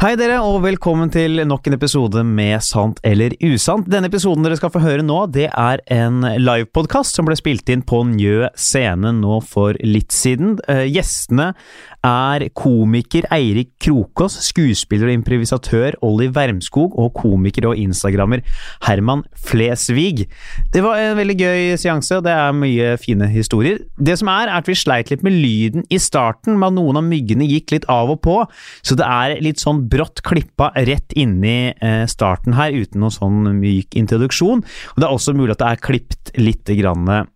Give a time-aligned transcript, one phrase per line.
[0.00, 3.84] Hei dere, og velkommen til nok en episode med Sant eller usant.
[3.84, 7.82] Denne episoden dere skal få høre nå, det er en livepodkast som ble spilt inn
[7.84, 10.54] på Njø scene nå for litt siden.
[10.72, 11.50] Eh, gjestene
[12.00, 18.40] er komiker Eirik Krokås, skuespiller og improvisatør Olli Wermskog og komiker og instagrammer
[18.86, 20.24] Herman Flesvig.
[20.72, 23.84] Det var en veldig gøy seanse, og det er mye fine historier.
[24.00, 27.02] Det som er, er at vi sleit litt med lyden i starten, med at noen
[27.02, 28.40] av myggene gikk litt av og på,
[28.80, 33.52] så det er litt sånn brått klippa rett inni eh, starten her, uten noen sånn
[33.58, 34.64] myk introduksjon.
[34.94, 37.28] Og det er også mulig at det er klippet litt grann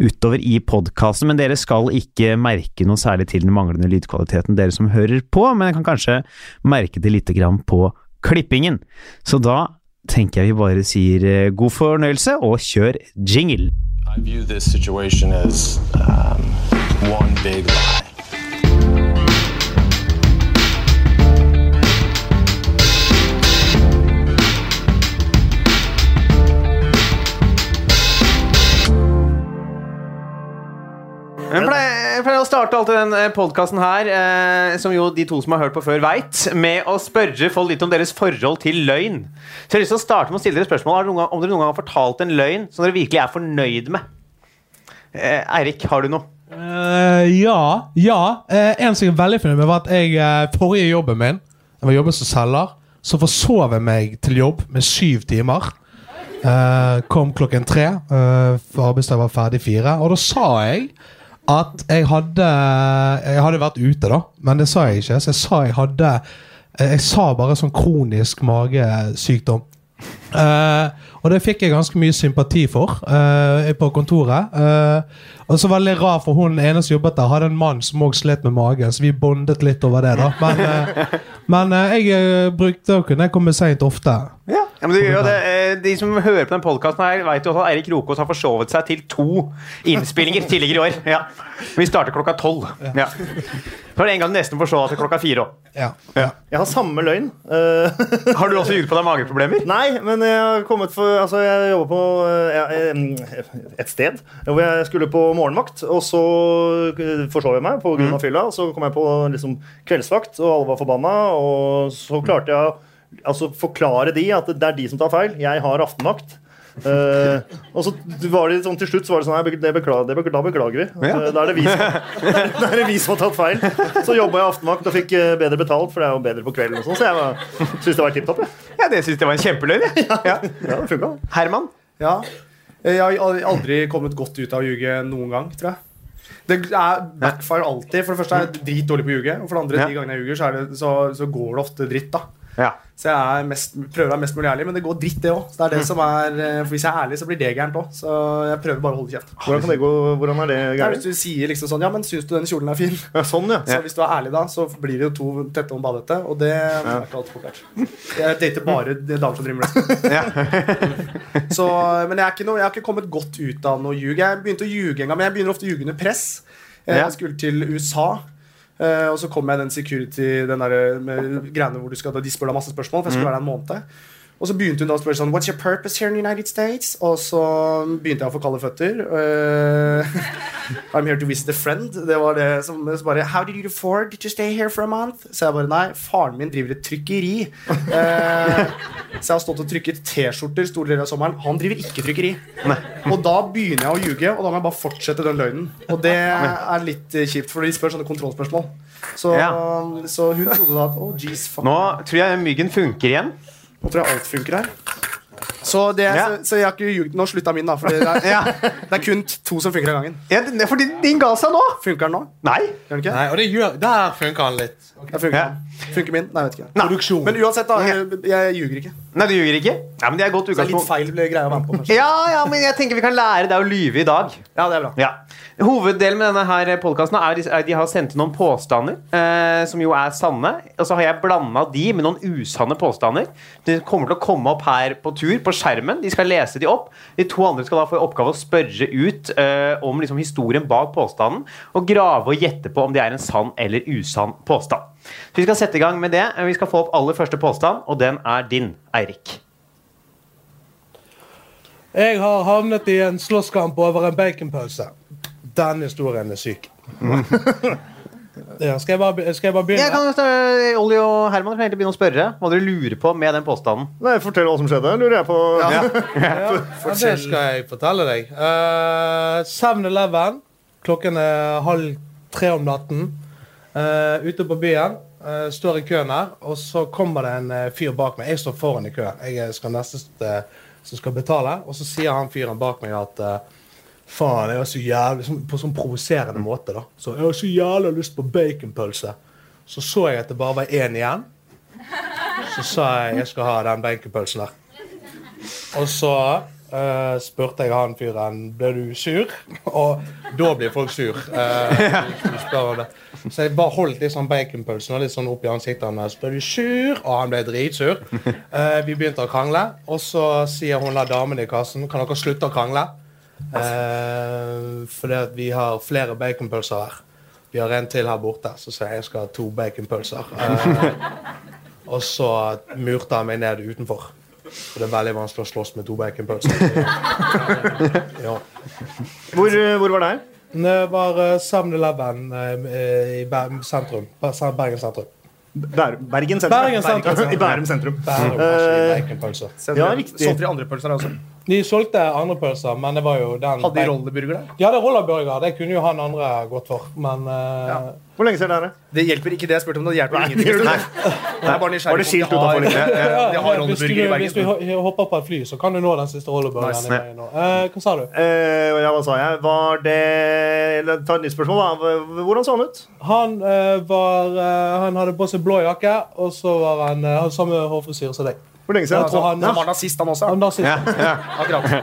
[0.00, 4.74] utover i podkasten, men dere skal ikke merke noe særlig til den manglende lydkvaliteten, dere
[4.74, 6.20] som hører på, men kan kanskje
[6.64, 7.90] merke det lite grann på
[8.24, 8.80] klippingen.
[9.26, 9.66] Så da
[10.08, 13.70] tenker jeg vi bare sier eh, god fornøyelse, og kjør jingle.
[14.10, 16.42] I view this situation as um,
[17.12, 17.99] one big lie.
[31.50, 35.40] Jeg pleier, jeg pleier å starte alltid den podkasten her, eh, som jo de to
[35.42, 38.84] som har hørt på før, veit, med å spørre folk litt om deres forhold til
[38.86, 39.24] løgn.
[39.66, 41.22] Så jeg har lyst til å starte med å stille dere spørsmål Har dere noen
[41.24, 44.06] gang, om dere noen gang har fortalt en løgn som dere virkelig er fornøyd med.
[45.10, 46.28] Eh, Eirik, har du noe?
[46.54, 47.90] Eh, ja.
[47.98, 48.22] ja.
[48.46, 51.42] Eh, en som jeg er veldig fornøyd med, var at jeg eh, forrige jobben min
[51.42, 52.74] Jeg var jobbet som selger.
[53.02, 55.72] Så forsov jeg meg til jobb med syv timer.
[56.40, 59.98] Uh, kom klokken tre, uh, for arbeidsdagen var ferdig fire.
[60.00, 60.86] Og da sa jeg
[61.50, 62.46] at jeg hadde
[63.26, 65.18] Jeg hadde vært ute, da, men det sa jeg ikke.
[65.20, 66.14] Så jeg sa jeg hadde
[66.78, 69.66] Jeg sa bare sånn kronisk magesykdom.
[70.30, 70.88] Uh,
[71.20, 74.54] og det fikk jeg ganske mye sympati for uh, på kontoret.
[74.54, 77.58] Uh, og så var det litt rart, for hun ene som jobbet der, hadde en
[77.58, 80.12] mann som også slet med magen, så vi bondet litt over det.
[80.20, 81.14] da Men, eh,
[81.50, 84.14] men eh, jeg eh, brukte å kunne komme seint ofte.
[84.50, 85.36] Ja, men det gjør jo det.
[85.50, 88.72] Eh, De som hører på den podkasten her, vet jo at Eirik Rokås har forsovet
[88.72, 89.26] seg til to
[89.88, 91.00] innspillinger tidligere i år.
[91.08, 91.20] Ja.
[91.76, 92.64] Vi starter klokka tolv.
[92.96, 93.06] Ja.
[93.12, 95.50] Så var det en gang du nesten forsov til klokka fire òg.
[95.76, 95.90] Ja.
[96.16, 97.28] Jeg har samme løgn.
[97.52, 98.00] Eh,
[98.40, 99.66] Har du også gjort på deg mageproblemer?
[99.68, 102.00] nei, men jeg har kommet for Altså, jeg jobber på
[103.78, 106.20] et sted hvor jeg skulle på morgenvakt, og så
[106.96, 108.08] eh, forsov jeg meg pga.
[108.16, 108.46] av fylla.
[108.54, 109.04] Så kom jeg på
[109.34, 109.58] liksom
[109.88, 112.78] kveldsvakt, og alle var forbanna, og så klarte jeg å
[113.24, 115.34] altså, forklare de at det er de som tar feil.
[115.40, 116.38] Jeg har aftenvakt.
[116.80, 117.42] Uh,
[117.74, 117.90] og så
[118.30, 120.42] var det sånn til slutt så var det sånn nei, det beklager, det beklager, Da
[120.46, 121.08] beklager vi.
[121.08, 121.16] Ja.
[121.26, 121.80] Eh, Da er det vi som,
[122.62, 124.04] da er det vi som har tatt feil.
[124.06, 126.54] Så jobba jeg aftenvakt og fikk eh, bedre betalt, for det er jo bedre på
[126.56, 126.78] kvelden.
[126.80, 128.40] Og sånn, så jeg syns det var tipp topp.
[128.78, 129.86] Ja, det syns jeg var en kjempeløgn.
[129.98, 130.20] Ja.
[130.30, 130.38] Ja,
[130.70, 131.12] det funka.
[131.36, 131.68] Herman?
[132.00, 132.14] Ja.
[132.86, 135.86] Jeg har aldri kommet godt ut av å ljuge noen gang, tror jeg.
[136.48, 138.04] Det er backfire alltid.
[138.06, 139.34] For det første er jeg dritdårlig på å ljuge.
[139.42, 139.90] Og for det andre, Ja.
[139.90, 142.14] de gangene jeg ljuger, så, så, så går det ofte dritt.
[142.14, 142.72] da Ja.
[143.00, 145.46] Så jeg mest, prøver å være mest mulig ærlig, men det går dritt, det òg.
[145.56, 147.86] Det det som er eh, For hvis jeg er ærlig, så blir det gærent òg.
[147.96, 148.16] Så
[148.50, 149.30] jeg prøver bare å holde kjeft.
[149.40, 149.90] Hvordan, kan det gå,
[150.20, 150.98] hvordan er det gærent?
[150.98, 152.92] hvis du sier liksom sånn Ja, men syns du denne kjolen er fin?
[153.14, 153.62] Ja, sånn, ja.
[153.70, 156.36] Så hvis du er ærlig da, så blir det jo to tette om badet, og
[156.42, 157.62] det er ikke alltid populært.
[158.20, 160.12] Jeg dater bare damer som driver med det.
[160.18, 160.24] Ja.
[161.56, 161.66] Så,
[162.10, 164.18] men jeg, er ikke noe, jeg har ikke kommet godt ut av noe ljug.
[164.20, 166.42] Jeg begynte å ljuge en gang, men jeg begynner ofte å ljuge under press.
[166.84, 167.06] Eh, Ja.
[167.06, 168.06] Jeg skulle til USA,
[168.80, 172.48] og så kom jeg den security Den der med greiene hvor du skal, de spør
[172.48, 173.02] deg masse spørsmål.
[173.02, 173.82] For jeg skulle være der en måned.
[174.40, 176.48] Og så begynte hun da å spørre sånn What's your purpose here in the United
[176.48, 176.94] States?
[177.04, 177.40] Og så
[178.00, 179.02] begynte jeg å få kalde føtter.
[179.04, 180.14] Uh,
[180.96, 181.92] I'm here to visit a friend.
[182.08, 184.88] Det var det som så bare How did you afford to stay here for a
[184.88, 185.26] month?
[185.28, 187.34] Så jeg bare Nei, faren min driver et trykkeri.
[187.68, 188.64] Uh,
[189.20, 191.36] så jeg har stått og trykket T-skjorter store deler av sommeren.
[191.44, 192.32] Han driver ikke trykkeri.
[193.10, 195.68] Og da begynner jeg å ljuge, og da må jeg bare fortsette den løgnen.
[195.92, 198.64] Og det er litt eh, kjipt, for de spør sånne kontrollspørsmål.
[199.20, 199.52] Så, Ja.
[200.08, 201.64] så hun trodde da at oh, jeez, fuck.
[201.68, 201.76] Nå
[202.08, 203.32] tror jeg myggen funker igjen.
[203.82, 204.70] Nå tror jeg alt funker her.
[205.62, 206.26] Så, det, Ja.
[206.28, 207.14] så, så jeg har ikke ljugd.
[207.16, 207.76] Nå slutta min, da.
[207.80, 208.40] For det er, Ja.
[208.62, 210.16] det er kun to som funker av gangen.
[210.30, 211.60] Ja, fordi din ga seg nå!
[211.84, 212.22] Funker den nå?
[212.48, 212.58] Nei.
[212.88, 213.14] Gjør den ikke?
[213.16, 214.90] Nei, og det gjør, Der funker han litt.
[215.12, 215.44] Der funker, Ja.
[215.48, 215.69] den.
[215.94, 216.28] Funker min?
[216.34, 216.68] Nei, vet ikke.
[216.76, 217.24] Produksjon.
[217.24, 217.78] Men uansett, da.
[217.86, 218.92] Jeg, jeg ljuger ikke.
[219.20, 219.74] Nei, du ljuger ikke?
[220.02, 220.88] Ja, men Det er godt er litt utgangspunkt.
[220.88, 221.78] feil greia å være med på.
[221.80, 221.96] Kanskje.
[221.98, 224.30] Ja, ja, men jeg tenker vi kan lære deg å lyve i dag.
[224.56, 224.92] Ja, det er bra.
[225.00, 225.10] Ja.
[225.60, 228.96] Hoveddelen med denne her podkasten er at de- er de har sendt inn noen påstander,
[229.12, 230.54] eh, som jo er sanne.
[230.78, 233.26] Og så har jeg blanda de med noen usanne påstander.
[233.66, 236.00] De kommer til å komme opp her på tur på skjermen.
[236.00, 236.88] De skal lese de opp.
[237.18, 240.66] De to andre skal da få i oppgave å spørre ut eh, om liksom historien
[240.66, 241.44] bak påstanden.
[241.74, 244.80] Og grave og gjette på om det er en sann eller usann påstand.
[245.04, 246.24] Så Vi skal sette i gang med det.
[246.46, 249.40] Vi skal få opp aller første påstand, og den er din, Eirik.
[251.94, 254.90] Jeg har havnet i en slåsskamp over en baconpølse.
[255.56, 256.70] Den historien er syk.
[258.60, 259.84] Ja, skal, jeg bare, skal jeg bare begynne?
[259.84, 263.34] Jeg kan Olli og Herman kan egentlig begynne å spørre hva dere lurer på med
[263.36, 263.88] den påstanden.
[264.04, 265.38] Nei, Fortell hva som skjedde, lurer jeg på.
[265.60, 265.82] Ja,
[266.24, 266.52] ja,
[266.86, 268.30] det skal jeg fortelle deg.
[268.32, 270.40] Uh, 7-Eleven.
[270.86, 271.98] Klokken er halv
[272.32, 273.10] tre om natten.
[273.74, 274.96] Eh, ute på byen.
[275.20, 278.30] Uh, står i køen her, og så kommer det en uh, fyr bak meg.
[278.32, 279.18] Jeg står foran i køen.
[279.28, 280.00] Jeg skal neste
[280.82, 281.58] som skal betale.
[281.68, 283.20] Og så sier han fyren bak meg at
[284.10, 286.82] Faen, jeg har så jævlig sånn- På sånn provoserende måte, da.
[286.98, 289.14] Så jeg har så jævlig lyst på baconpølse.
[289.66, 291.24] Så så jeg at det bare var én igjen.
[292.56, 294.50] Så sa jeg jeg skal ha den baconpølsen der.
[295.78, 299.30] Og så eh, spurte jeg han fyren ble du sur.
[299.70, 300.00] Og
[300.38, 301.18] da blir folk sur.
[302.80, 302.86] det.
[303.28, 306.16] Så jeg bare holdt litt sånn baconpølsen litt sånn opp i ansiktet hans.
[306.20, 307.00] Ble du sur?
[307.02, 308.00] Og han ble dritsur.
[308.54, 312.18] Uh, vi begynte å krangle, og så sier hun la damen i kassen Kan dere
[312.18, 312.86] slutte å krangle?
[313.50, 317.00] Uh, fordi vi har flere baconpølser her.
[317.50, 320.28] Vi har en til her borte, så sier jeg jeg skal ha to baconpølser.
[321.90, 322.30] Og så
[322.78, 324.12] murte han meg ned utenfor.
[324.50, 326.66] For det er veldig vanskelig å slåss med to baconpølser.
[328.26, 328.34] ja.
[329.34, 330.20] Hvor, eh, hvor var det her?
[330.50, 334.08] Det var eh, 7-Eleven eh, i Bergen sentrum.
[334.20, 335.08] Bergen sentrum.
[335.50, 336.60] Ber Bergen sentrum.
[336.62, 337.32] Bergen sentrum.
[337.34, 337.96] I Bærum sentrum.
[338.06, 339.54] Bærum, Eh, baconpølser.
[339.78, 340.18] Ja, riktig.
[340.22, 341.10] Solgte de andre pølser også?
[341.50, 344.52] De solgte andre pølser, men det var jo den Hadde de rolleburger der?
[344.58, 345.40] De hadde rollerburger.
[345.42, 347.80] Det kunne jo han andre gått for, men eh, Ja.
[348.20, 348.68] Hvor lenge siden er det?
[348.92, 349.86] Det hjelper ikke det jeg spurte om.
[349.88, 350.58] Det hjelper Nei, ingenting.
[350.60, 350.74] det Nei.
[350.76, 351.48] det.
[351.48, 352.32] Er bare nysgjerrig Var det skilt?
[352.76, 355.80] Ja, ja, De har rolleburger i hvis du hopper på et fly, så kan du
[355.80, 356.76] nå den siste rolleburgeren.
[356.76, 356.86] Nice.
[356.86, 357.30] i veien nå.
[357.32, 358.04] Eh, hva sa du?
[358.12, 359.40] Eh, ja, hva sa jeg?
[359.46, 359.96] Var det
[360.82, 361.94] eller, Ta et nytt spørsmål, da.
[362.28, 362.82] Hvordan så han ut?
[363.08, 367.24] Han eh, var eh, Han hadde på seg blå jakke, og så var han han
[367.24, 368.38] hadde samme hårfrisyre som deg.
[368.70, 369.00] Hvor lenge siden?
[369.00, 370.28] Ja, altså, han- Han var nazist, han også.
[370.30, 370.68] Han nazist.
[371.42, 371.70] Akkurat.
[371.74, 371.80] ja.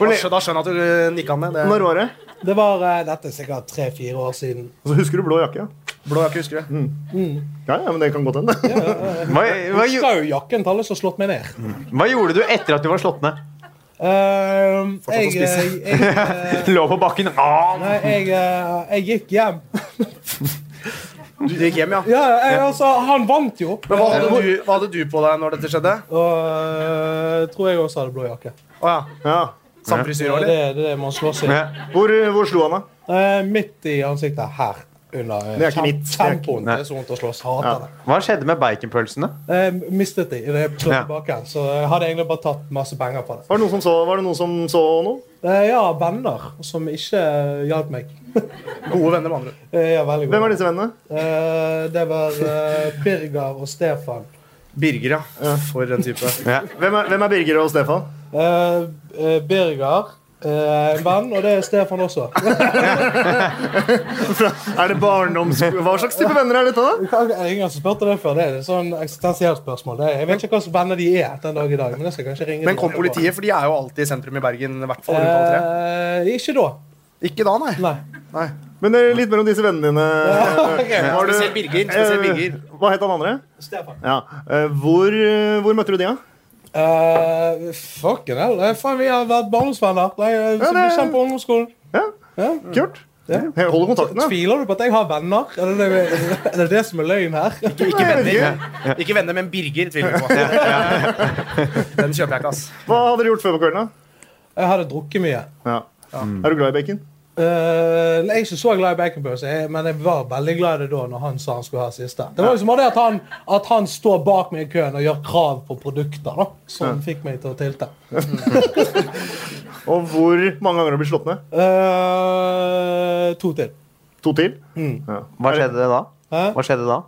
[0.00, 1.52] Da le- Da skjønner jeg at du eh, nikka med.
[1.54, 2.08] Det Når var det?
[2.44, 4.66] Det var eh, dette er sikkert tre-fire år siden.
[4.82, 5.62] Og så husker du blå jakke?
[5.62, 6.90] Ja, blå jakke, husker du?
[7.70, 8.52] ja, ja men det kan godt hende.
[8.58, 11.46] Hva, hva, Jeg husker jo jakken til alle som har slått meg ned.
[11.94, 13.38] hva gjorde du etter at du var slått ned?
[14.04, 15.62] Eh, Fortsatt å jeg, spise.
[15.62, 16.00] jeg, jeg,
[16.66, 17.30] eh, Lå på bakken.
[17.38, 17.76] Ah!
[17.80, 19.62] nei, jeg, eh, jeg gikk hjem.
[21.48, 22.02] Du gikk hjem, ja.
[22.08, 23.78] Ja, jeg, altså, han vant jo.
[23.88, 25.92] Men hva hadde, du, hva hadde du på deg når dette skjedde?
[26.14, 28.52] Og eh, tror jeg også hadde blå jakke.
[28.80, 28.96] Oh, ja.
[29.24, 29.38] Ja.
[29.84, 31.50] Samme frisyre, Ja, det, er- det er det man slåss i.
[31.52, 31.66] Ja.
[31.92, 32.82] Hvor, hvor slo han, da?
[33.04, 34.48] Uh, midt i ansiktet.
[34.56, 34.82] Her.
[35.14, 35.36] Under.
[35.52, 36.06] eh, Det er ikke mitt.
[36.10, 36.38] Det er.
[36.64, 37.28] Det er så vondt å slå.
[37.44, 37.74] Hater Ja.
[37.84, 37.90] det.
[38.08, 39.28] Hva skjedde med baconpølsene?
[39.46, 41.02] Jeg mistet de Det Ja.
[41.04, 43.44] tilbake igjen, så jeg hadde egentlig bare tatt masse penger på det.
[43.48, 45.20] Var det noen som så, var det noen som så noe?
[45.44, 47.22] Eh, ja, venner som ikke
[47.68, 48.06] hjalp meg.
[48.34, 49.52] Gode venner, med andre.
[49.72, 50.90] Eh, ja, veldig Hvem var disse vennene?
[51.10, 54.26] Eh, det var eh, Birger og Stefan.
[54.74, 55.54] Birger, ja.
[55.70, 56.34] For en type.
[56.54, 56.60] Ja.
[56.80, 58.06] Hvem er, hvem er Birger og Stefan?
[59.48, 60.12] Birger
[60.44, 62.28] eh, en venn, og det er Stefan også.
[64.74, 65.62] Er det barndoms...
[65.78, 66.92] Hva slags type venner er dette, da?
[67.46, 68.34] Ingen som spurte det før.
[68.38, 70.02] Det er et sånn eksistensielt spørsmål.
[70.10, 71.94] Jeg vet ikke hvilke venner de er den dag i dag.
[71.96, 74.40] Men jeg skal kanskje ringe Men kom politiet, for de er jo alltid i sentrum
[74.40, 74.82] i Bergen.
[74.82, 75.60] I hvert fall rundt halv tre.
[75.62, 76.66] Eh, ikke da.
[77.22, 77.74] Ikke da, nei.
[77.80, 77.96] Nei.
[78.34, 78.48] Nei.
[78.82, 80.04] Men det er litt mer om disse vennene dine.
[80.82, 80.90] ok.
[81.14, 81.86] Var du, Spesielt Birger.
[81.88, 82.58] Spesielt Eh, Birger.
[82.80, 83.32] Hva het han andre?
[83.62, 83.96] Stefan.
[84.04, 84.18] Ja.
[84.50, 86.16] Eh, Hvor, eh, hvor møtte du de, da?
[86.74, 88.58] Uh, fucking hell.
[88.66, 90.10] Eh, Faen, vi har vært barndomsvenner.
[90.18, 91.68] Vi eh, Ja, det- på ungdomsskolen.
[91.94, 92.02] Ja,
[92.36, 92.48] Ja.
[92.74, 92.98] Kult.
[93.30, 93.38] Ja.
[93.56, 94.26] Jeg holder kontakten, da.
[94.28, 95.46] Tviler du på at jeg har venner?
[95.56, 95.86] Er det det,
[96.50, 97.54] er det, det som er løgn her?
[97.70, 100.28] Ikke ikke, venner, ikke venner, men Birger tviler vi på.
[102.02, 102.66] Den kjøper jeg ikke, ass.
[102.84, 103.86] Hva hadde dere gjort før på kvelden?
[103.86, 104.60] da?
[104.60, 105.40] Jeg hadde drukket mye.
[105.64, 105.78] Ja.
[106.14, 107.02] Er du glad i bacon?
[107.34, 110.90] Eh, jeg er ikke så glad i baconpølse, men jeg var veldig glad i det
[110.92, 112.28] da når han sa han skulle ha siste.
[112.36, 113.16] Det var liksom det at han,
[113.56, 117.24] at han står bak meg i køen og gjør krav på produkter, da, som fikk
[117.26, 117.90] meg til å tilte.
[119.90, 121.42] Og hvor mange ganger har du blitt slått ned?
[121.52, 123.74] Uh, to til.
[124.24, 124.54] To til?
[124.78, 124.94] Mm.
[125.02, 125.18] Ja.
[125.42, 126.00] Hva skjedde da?
[126.32, 126.44] Hæ?
[126.54, 127.00] Hva skjedde da?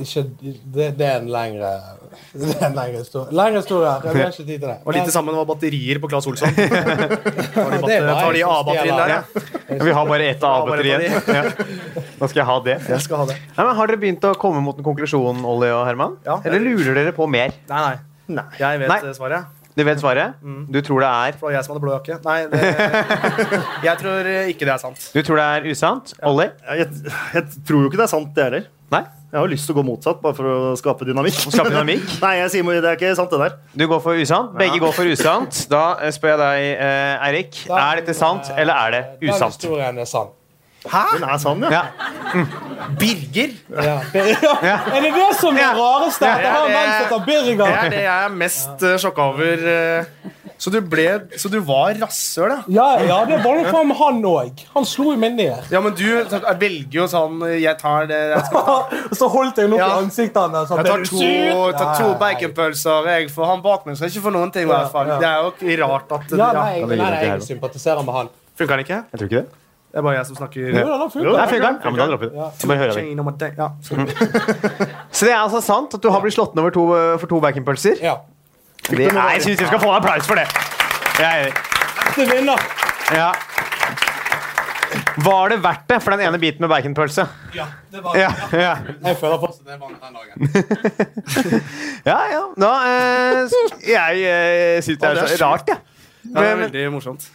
[0.00, 1.76] Ikke, det, det er en lengre
[2.34, 3.34] Det er en lengre historie.
[3.38, 3.92] Lengre historie.
[4.04, 4.76] Jeg har ikke tid til det.
[4.84, 6.54] Og litt det samme var batterier på Claes Olsson.
[7.54, 9.80] Tar de, tar de A-batterien der, ja.
[9.84, 11.18] Vi har bare ett A-batteri igjen.
[11.34, 11.42] Ja.
[12.20, 12.78] Da skal jeg ha det.
[12.94, 13.36] Jeg skal ha det.
[13.56, 16.16] Nei, men har dere begynt å komme mot en konklusjon, Olli og Herman?
[16.26, 16.38] Ja.
[16.46, 17.54] Eller lurer dere på mer?
[17.70, 17.94] Nei, nei.
[18.38, 18.46] Nei.
[18.58, 19.14] Jeg vet Nei.
[19.16, 19.52] svaret.
[19.74, 20.36] Du vet svaret?
[20.70, 22.18] Du tror det er Det var jeg som hadde blå jakke.
[22.22, 22.60] Nei, det,
[23.88, 25.08] jeg tror ikke det er sant.
[25.10, 26.14] Du tror det er usant?
[26.30, 26.46] Olli?
[26.78, 26.86] Jeg,
[27.34, 28.68] jeg tror jo ikke det er sant, det heller.
[28.94, 29.02] Nei?
[29.34, 31.34] Jeg har lyst til å gå motsatt, bare for å skape dynamikk.
[31.50, 32.04] Skape dynamikk?
[32.22, 33.56] Nei, jeg sier det er ikke sant, det der.
[33.74, 34.52] Du går for usant.
[34.60, 35.58] Begge går for usant.
[35.72, 37.58] Da eh, spør jeg deg, eh, Eirik.
[37.66, 39.58] Er dette sant, eller er det Den usant?
[39.58, 40.30] historien er sann.
[40.86, 41.02] Hæ?
[41.16, 41.72] Den er sann, ja.
[41.80, 42.44] Ja.
[43.00, 43.58] Birger?
[43.88, 43.98] Ja.
[44.94, 46.30] Er det det som er det rareste?
[46.30, 49.66] At Ja, det- som heter Det er det jeg er mest uh, sjokka over.
[49.74, 50.04] eh,
[50.58, 51.04] Så du, ble,
[51.36, 52.58] så du var rasshøl, da?
[52.72, 54.62] Ja, ja, det var nok faen meg han òg.
[54.76, 55.66] Han slo jo meg ned.
[55.74, 59.72] Ja, men du jeg velger jo sånn Jeg tar det jeg, skal, så holdt jeg
[59.72, 59.88] noe Ja.
[59.90, 60.70] i ansiktet hans.
[60.70, 63.10] jeg tar to, tar to baconpølser.
[63.10, 64.68] Jeg, for han bak meg skal ikke få noen ting.
[64.68, 65.50] i hvert fall Ja, ja.
[65.58, 66.52] Det er jo rart at Ja, ja.
[66.62, 68.32] nei, Da nei, nei, jeg jeg sympatiserer med han.
[68.54, 69.02] Funker han ikke?
[69.10, 69.60] Jeg tror ikke det.
[69.94, 70.60] Det er bare jeg som snakker.
[70.74, 71.50] Jo, den funket.
[71.50, 71.74] Funker?
[71.84, 72.46] Ja, men da dropper vi det.
[72.58, 73.50] Så jeg det.
[73.58, 73.68] Ja.
[75.14, 76.86] Så det er altså sant at du har blitt slått ned over to,
[77.22, 78.00] for to baconpølser?
[78.02, 78.16] Ja.
[78.90, 80.46] Det- Nei, jeg syns vi skal få en applaus for det.
[81.18, 81.54] Jeg er enig.
[82.16, 82.58] Det vinner.
[83.14, 83.32] Ja.
[85.24, 87.24] Var det verdt det for den ene biten med baconpølse?
[87.54, 88.74] Ja, det var Ja, ja.
[89.08, 90.34] Jeg føler fortsatt jeg vant den dagen.
[92.10, 92.42] ja, ja.
[92.56, 93.56] Nå eh,
[93.88, 95.78] Jeg eh, syns det er er så rart, jeg.
[96.24, 97.26] Ja, det er veldig morsomt.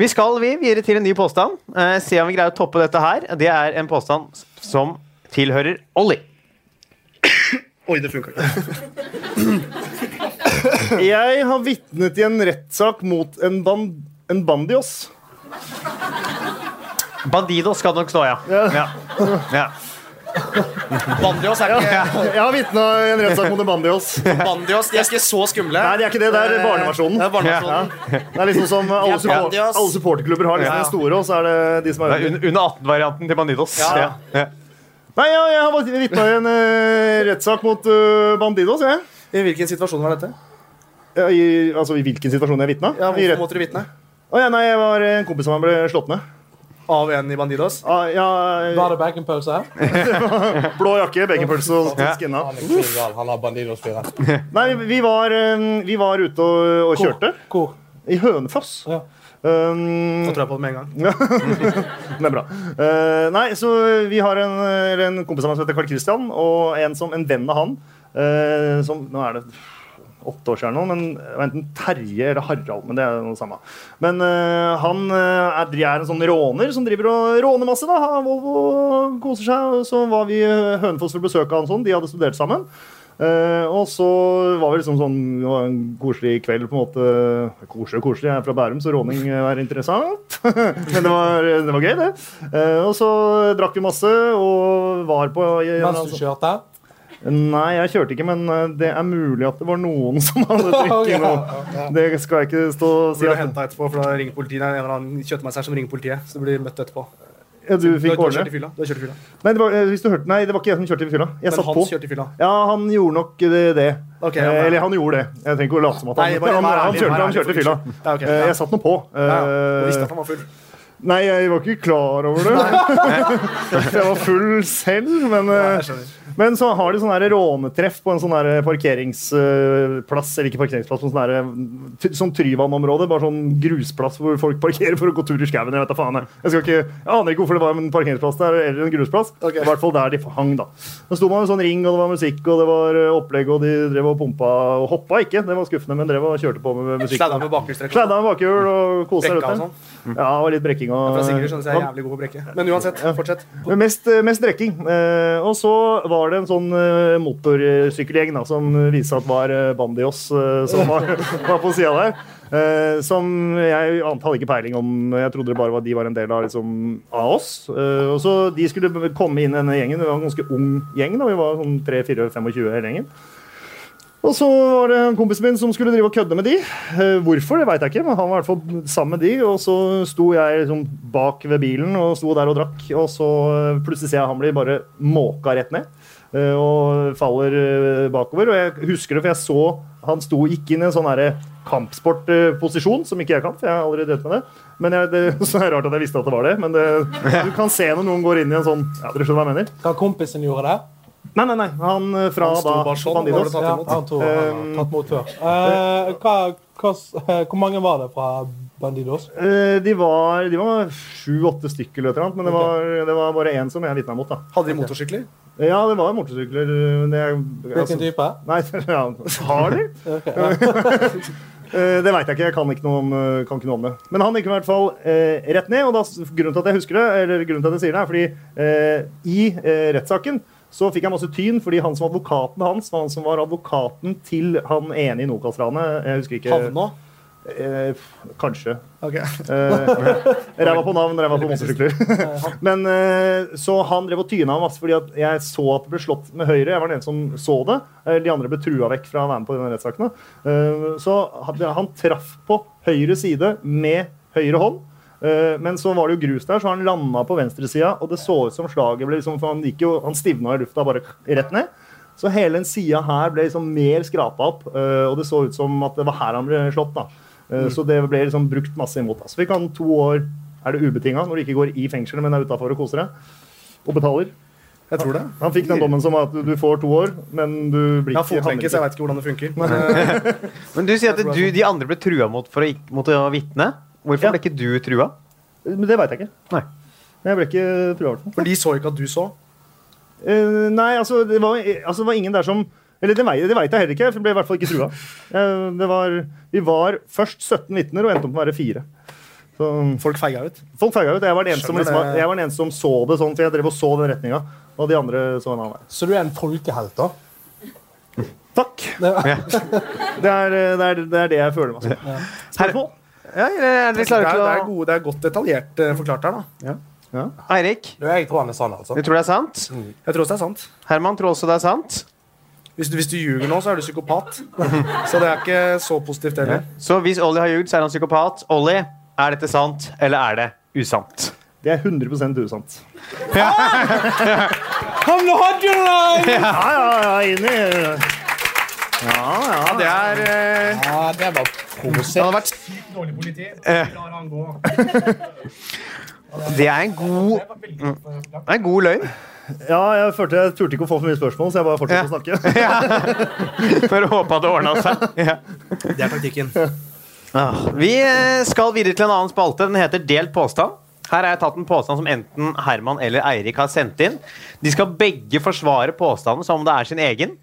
[0.00, 1.58] Vi skal vi videre til en ny påstand.
[1.76, 3.26] Eh, se om vi greier å toppe dette her.
[3.38, 4.96] Det er en påstand som
[5.34, 6.22] tilhører Ollie.
[7.90, 10.06] Oi, det funka ikke.
[11.12, 15.10] Jeg har vitnet i en rettssak mot en, band en bandios.
[17.30, 18.36] Bandido skal nok stå, ja.
[18.48, 18.86] ja.
[19.52, 19.64] ja.
[21.20, 21.88] Bandios er ikke
[22.30, 24.10] Jeg har vitna i en rettssak mot en bandios.
[24.24, 25.74] Bandios, De er ikke så skumle.
[25.74, 26.30] Nei, det er ikke det.
[26.34, 27.18] Det er barneversjonen.
[27.18, 27.92] Det er barneversjonen.
[28.10, 30.82] Det er liksom som alle, support, alle supporterklubber har liksom Ja.
[30.84, 32.48] den store, og så er det de som er er under.
[32.48, 33.78] under 18-varianten til Bandidos.
[33.80, 34.12] Ja.
[34.34, 34.46] Ja.
[35.18, 39.02] Nei, ja, jeg har vitna i en uh, rettssak mot uh, bandidos, jeg.
[39.34, 40.30] I hvilken situasjon var dette?
[41.16, 42.92] I, altså, I hvilken situasjon jeg vitna?
[43.00, 43.86] Ja, Hvorfor måtte du vitne?
[44.30, 46.22] Å, ja, nei, jeg var en kompis som ble slått ned.
[46.90, 47.80] Av en i Bandidos?
[47.86, 48.26] Ah, ja,
[48.74, 49.60] Var det baconpølse?
[50.80, 52.42] blå jakke, baconpølse og skinna.
[52.48, 53.14] Han klin gal.
[53.18, 54.10] Han har Bandidos-fyren.
[54.58, 57.32] Nei, vi var, eh, vi var ute og, og kjørte.
[57.50, 57.74] Hvor?
[58.10, 58.72] I Hønefoss.
[58.90, 59.04] Ja.
[59.40, 60.88] Um, Nå tror jeg på det med en gang.
[62.20, 62.42] det er bra.
[62.76, 63.70] Uh, nei, så
[64.10, 64.58] vi har en,
[65.06, 67.76] en kompis av meg som heter Carl Christian, og en, som, en venn av han
[68.18, 69.46] uh, som Nå er det
[70.30, 71.02] åtte år siden nå, men
[71.46, 72.86] enten Terje eller Harald.
[72.88, 73.58] Men det er noe samme.
[74.02, 77.88] Men uh, han eh, er, er en sånn råner som driver og råner masse.
[77.88, 79.76] da, Volvo koser seg.
[79.80, 81.84] og Så var vi i Hønefoss for besøk av han sånn.
[81.86, 82.66] De hadde studert sammen.
[83.20, 84.06] Uh, og så
[84.62, 87.66] var det liksom sånn det en koselig kveld, på en måte.
[87.68, 90.40] Koselig og koselig, jeg er fra Bærum, så råning er interessant.
[90.94, 92.10] Men det var, det var gøy, det.
[92.48, 93.10] Uh, og så
[93.60, 96.56] drakk vi masse og var på Mens du kjørte?
[97.28, 100.70] Nei, jeg kjørte ikke, men eh, det er mulig at det var noen som hadde
[100.72, 101.64] drikket Ja, noe.
[101.76, 101.88] ja.
[101.92, 103.26] Det skal jeg ikke stå og si.
[103.26, 104.62] Du At, henta etterpå, for da ringer politiet.
[104.64, 106.24] En eller annen kjøttmeister som ringer politiet.
[106.30, 107.04] Så du blir møtt etterpå.
[107.68, 108.40] ja, du fikk ordne.
[108.40, 109.16] Du har kjørt i fylla.
[109.44, 111.12] Nei, det var, eh, hvis du hørte, nei, det var ikke jeg som kjørte i
[111.12, 111.26] fylla.
[111.44, 111.84] Jeg Men satt på.
[111.92, 112.26] kjørte i fylla.
[112.40, 113.62] Ja, han gjorde nok det.
[113.76, 113.90] det.
[114.22, 115.26] Okay, ja, Eh, Eller han gjorde det.
[115.44, 117.52] Jeg trenger ikke å late som at han Nei, bare han, han, ærlig, han kjørte
[117.54, 117.76] i fylla.
[118.00, 118.40] Ja, ok, ja.
[118.48, 118.96] Jeg satt nå på.
[119.12, 119.38] Ja.
[119.44, 120.42] Og visste at han var full.
[121.00, 122.56] Nei, jeg var ikke klar over det.
[123.94, 126.10] jeg var full selv, men, eh, jeg skjønner.
[126.38, 128.34] Men så har de sånn her rånetreff på en sånn
[128.66, 134.96] parkeringsplass, eller ikke parkeringsplass, men sånn t- sånn Tryvann-område, bare sånn grusplass hvor folk parkerer
[135.00, 135.72] for å gå tur i skauen.
[135.74, 136.18] Jeg vet da faen.
[136.20, 136.28] Jeg.
[136.44, 139.32] Jeg, skal ikke, jeg aner ikke hvorfor det var en parkeringsplass der, eller en grusplass.
[139.40, 139.62] Okay.
[139.62, 140.68] I hvert fall der de hang, da.
[141.10, 143.50] Så sto man med sånn ring, og det var musikk, og det var eh, opplegg,
[143.54, 146.62] og de drev og pumpa og hoppa ikke, det var skuffende, men drev og kjørte
[146.64, 147.18] på med musikk.
[147.20, 147.94] Sladda med bakhjulstrekk.
[147.94, 149.54] Sladda med bakhjul og kosa og ute.
[149.64, 149.72] sånn.
[150.10, 152.20] Ja, det var litt brekking og Fra Sigurd skjønner jeg er jævlig god på å
[152.22, 152.44] brekke.
[152.56, 153.42] Men uansett, fortsett.
[153.66, 154.72] men Mest, mest drikking.
[154.88, 155.72] Eh, og så
[156.08, 160.84] var det en sånn eh, motorsykkelgjeng da, som viste at var eh, Bandios eh, som
[160.90, 161.08] var,
[161.48, 162.20] var på sida der.
[162.50, 163.26] Uh, som
[163.62, 165.12] jeg hadde ikke peiling om.
[165.14, 167.50] Jeg trodde det bare var de var en del av, liksom, av oss.
[167.70, 170.02] Uh, og så De skulle komme inn i denne gjengen.
[170.02, 171.14] Det var en ganske ung gjeng.
[171.20, 173.06] da, Vi var sånn 3-4-25 hele gjengen.
[174.20, 176.58] Og så var det en kompis min som skulle drive og kødde med de.
[177.24, 179.30] Hvorfor, det veit jeg ikke, men han var i hvert fall sammen med de.
[179.46, 179.76] Og så
[180.10, 180.82] sto jeg liksom
[181.14, 183.30] bak ved bilen og sto der og drakk, og så
[183.86, 185.88] plutselig ser jeg han blir bare måka rett ned.
[186.32, 188.52] Eh, Og faller eh, bakover.
[188.52, 189.64] Og jeg husker det, for jeg så
[190.06, 191.08] han sto gikk inn i en sånn
[191.68, 194.62] kampsportposisjon, som ikke jeg kan, for jeg har aldri drevet med det.
[194.80, 196.54] Men jeg, det så er det rart at jeg visste at det var det.
[196.62, 196.86] Men det,
[197.50, 199.52] du kan se når noen går inn i en sånn Ja, dere skjønner hva jeg
[199.52, 199.76] mener?
[199.84, 200.80] Hva kompisen gjorde det?
[201.36, 201.68] Nei, nei, nei.
[201.78, 203.52] Han eh, fra Han da bare sånn, Bandidos.
[203.52, 205.34] var det tatt Ja, han tror han har tatt mot før.
[205.38, 206.34] Uh, hva,
[206.80, 206.94] hva,
[207.26, 208.30] eh, hvor mange var det fra
[208.80, 209.28] Bandidos?
[209.36, 213.52] Eh, De var, de var sju-åtte stykker, eller noe, men det var, det var bare
[213.60, 214.28] én som jeg vitna mot.
[214.28, 214.40] da.
[214.56, 215.24] Hadde de motorsykler?
[215.60, 216.66] Ja, det var motorsykler.
[217.04, 217.22] men Det,
[217.66, 218.28] Hvilken altså, type?
[218.48, 218.60] nei,
[218.96, 219.02] ja,
[219.52, 219.88] har de?
[220.16, 221.30] okay.
[221.70, 222.46] Eh, Det veit jeg ikke.
[222.48, 223.92] Jeg kan ikke noe om, eh, kan ikke noe om det.
[224.10, 225.84] Men han gikk i hvert fall eh, rett ned.
[225.86, 226.00] og da,
[226.34, 228.24] Grunnen til at jeg husker det, eller grunnen til at jeg sier det, er fordi
[228.64, 230.40] eh, i eh, rettssaken
[230.74, 233.38] så fikk jeg masse tyn fordi han som var advokaten hans, var han som var
[233.42, 236.04] advokaten til han ene i Nokas-ranet.
[236.10, 236.88] Jeg husker ikke Havnå?
[237.48, 237.94] Eh,
[238.38, 238.74] kanskje.
[239.00, 239.14] Ok.
[239.16, 239.94] Eh,
[240.66, 241.94] ræva på navn, ræva på motorsykler.
[242.66, 246.02] Men eh, Så han drev og tyna masse fordi at jeg så at det ble
[246.04, 246.68] slått med høyre.
[246.74, 247.78] Jeg var den ene som så det.
[248.04, 250.12] Eh, De andre ble trua vekk fra å være med på denne rettssaken.
[250.44, 251.16] Eh, Så
[251.48, 254.82] han, han traff på høyre side med høyre hånd.
[255.24, 258.20] Eh, Men så var det jo grus der, så han landa på venstresida, og det
[258.20, 261.02] så ut som slaget ble liksom, for Han gikk jo, han stivna i lufta bare
[261.24, 261.72] rett ned.
[262.20, 265.56] Så hele den sida her ble liksom mer skrapa opp, eh, og det så ut
[265.56, 266.92] som at det var her han ble slått.
[266.92, 267.08] da.
[267.50, 269.22] Eh, Så det ble liksom brukt masse imot.
[269.24, 269.34] oss.
[269.36, 270.26] Vi kan to år
[270.66, 273.08] er det ubetinga når du ikke går i fengselet, men er utafor og koser deg.
[273.88, 274.30] Og betaler.
[274.90, 275.22] Jeg tror det.
[275.40, 278.26] Han fikk den dommen som at du får to år, men du blir Jeg har
[278.26, 279.52] fotlenke, så jeg veit ikke hvordan det funker.
[279.56, 282.90] Men, eh, Men du sier at du, de andre ble trua mot for å, ikke-
[282.90, 283.68] mot å vitne.
[284.04, 284.30] Hvorfor Ja.
[284.34, 285.10] ble ikke du trua?
[285.64, 286.30] Men det veit jeg ikke.
[286.52, 286.62] Nei.
[287.24, 288.16] Jeg ble ikke trua.
[288.34, 289.30] for de så ikke at du så.
[290.20, 292.66] Uh, nei, altså det, var, altså det var ingen der som
[293.00, 294.90] Eller det det vet jeg heller ikke, jeg ble i hvert fall ikke trua.
[295.30, 296.14] Eh, det var,
[296.50, 298.82] vi var først 17 vitner og endte opp med å være fire.
[299.60, 299.68] Så
[300.02, 300.58] Folk feiga ut.
[300.80, 301.22] Folk feiga ut.
[301.22, 303.46] Jeg var, den eneste som, liksom, jeg var den eneste som så det sånn, for
[303.46, 304.40] jeg drev og så den retninga.
[304.80, 305.82] Og de andre så en annen vei.
[305.92, 308.26] Så du er en folkehelt, da?
[308.58, 308.86] Takk.
[309.00, 309.50] Det er,
[310.20, 310.30] det
[310.88, 312.22] er, det er det jeg føler meg som.
[312.56, 312.88] Spørsmål?
[313.30, 316.78] Ja, er Det er, det er, gode, det er godt detaljert eh, forklart her, da.
[317.50, 318.94] Eirik, Du, jeg tror han er sann, altså.
[318.94, 319.62] du tror det er sant?
[319.70, 320.64] Jeg tror også det er sant.
[320.90, 322.00] Herman tror også det er sant.
[322.80, 324.38] Hvis du, hvis du ljuger nå, så er du psykopat.
[325.10, 326.62] Så det er ikke så positivt heller.
[326.80, 328.44] Så hvis Ollie har ljugd, så er han psykopat.
[328.48, 328.86] Ollie,
[329.20, 330.46] er dette sant, eller er det
[330.80, 331.26] usant?
[331.64, 332.78] Det er 100 usant.
[335.04, 336.32] Han hadde den!
[336.32, 337.52] Ja, ja, ja, inni
[339.02, 339.78] Ja, ja.
[339.78, 341.48] Det er eh, Ja, det var Det
[341.82, 342.24] provosert.
[342.24, 342.52] hadde vært
[342.94, 343.44] Dårlig politi.
[343.66, 343.86] Eh.
[343.94, 344.44] Lar han gå.
[346.56, 347.40] Det er en god,
[347.80, 349.08] det er en god løgn.
[349.68, 352.06] Ja, jeg følte jeg turte ikke å få for mye spørsmål, så jeg bare fortsatte
[352.06, 353.88] å snakke.
[353.92, 355.04] For å håpe at det ordna seg.
[355.20, 355.36] Ja.
[355.84, 356.52] Det er taktikken.
[357.36, 359.68] Ah, Vi eh, skal videre til en annen spalte.
[359.70, 360.78] Den heter Delt påstand.
[361.10, 364.18] Her har jeg tatt en påstand som enten Herman eller Eirik har sendt inn.
[364.62, 367.34] De skal begge forsvare påstanden som om det er sin egen.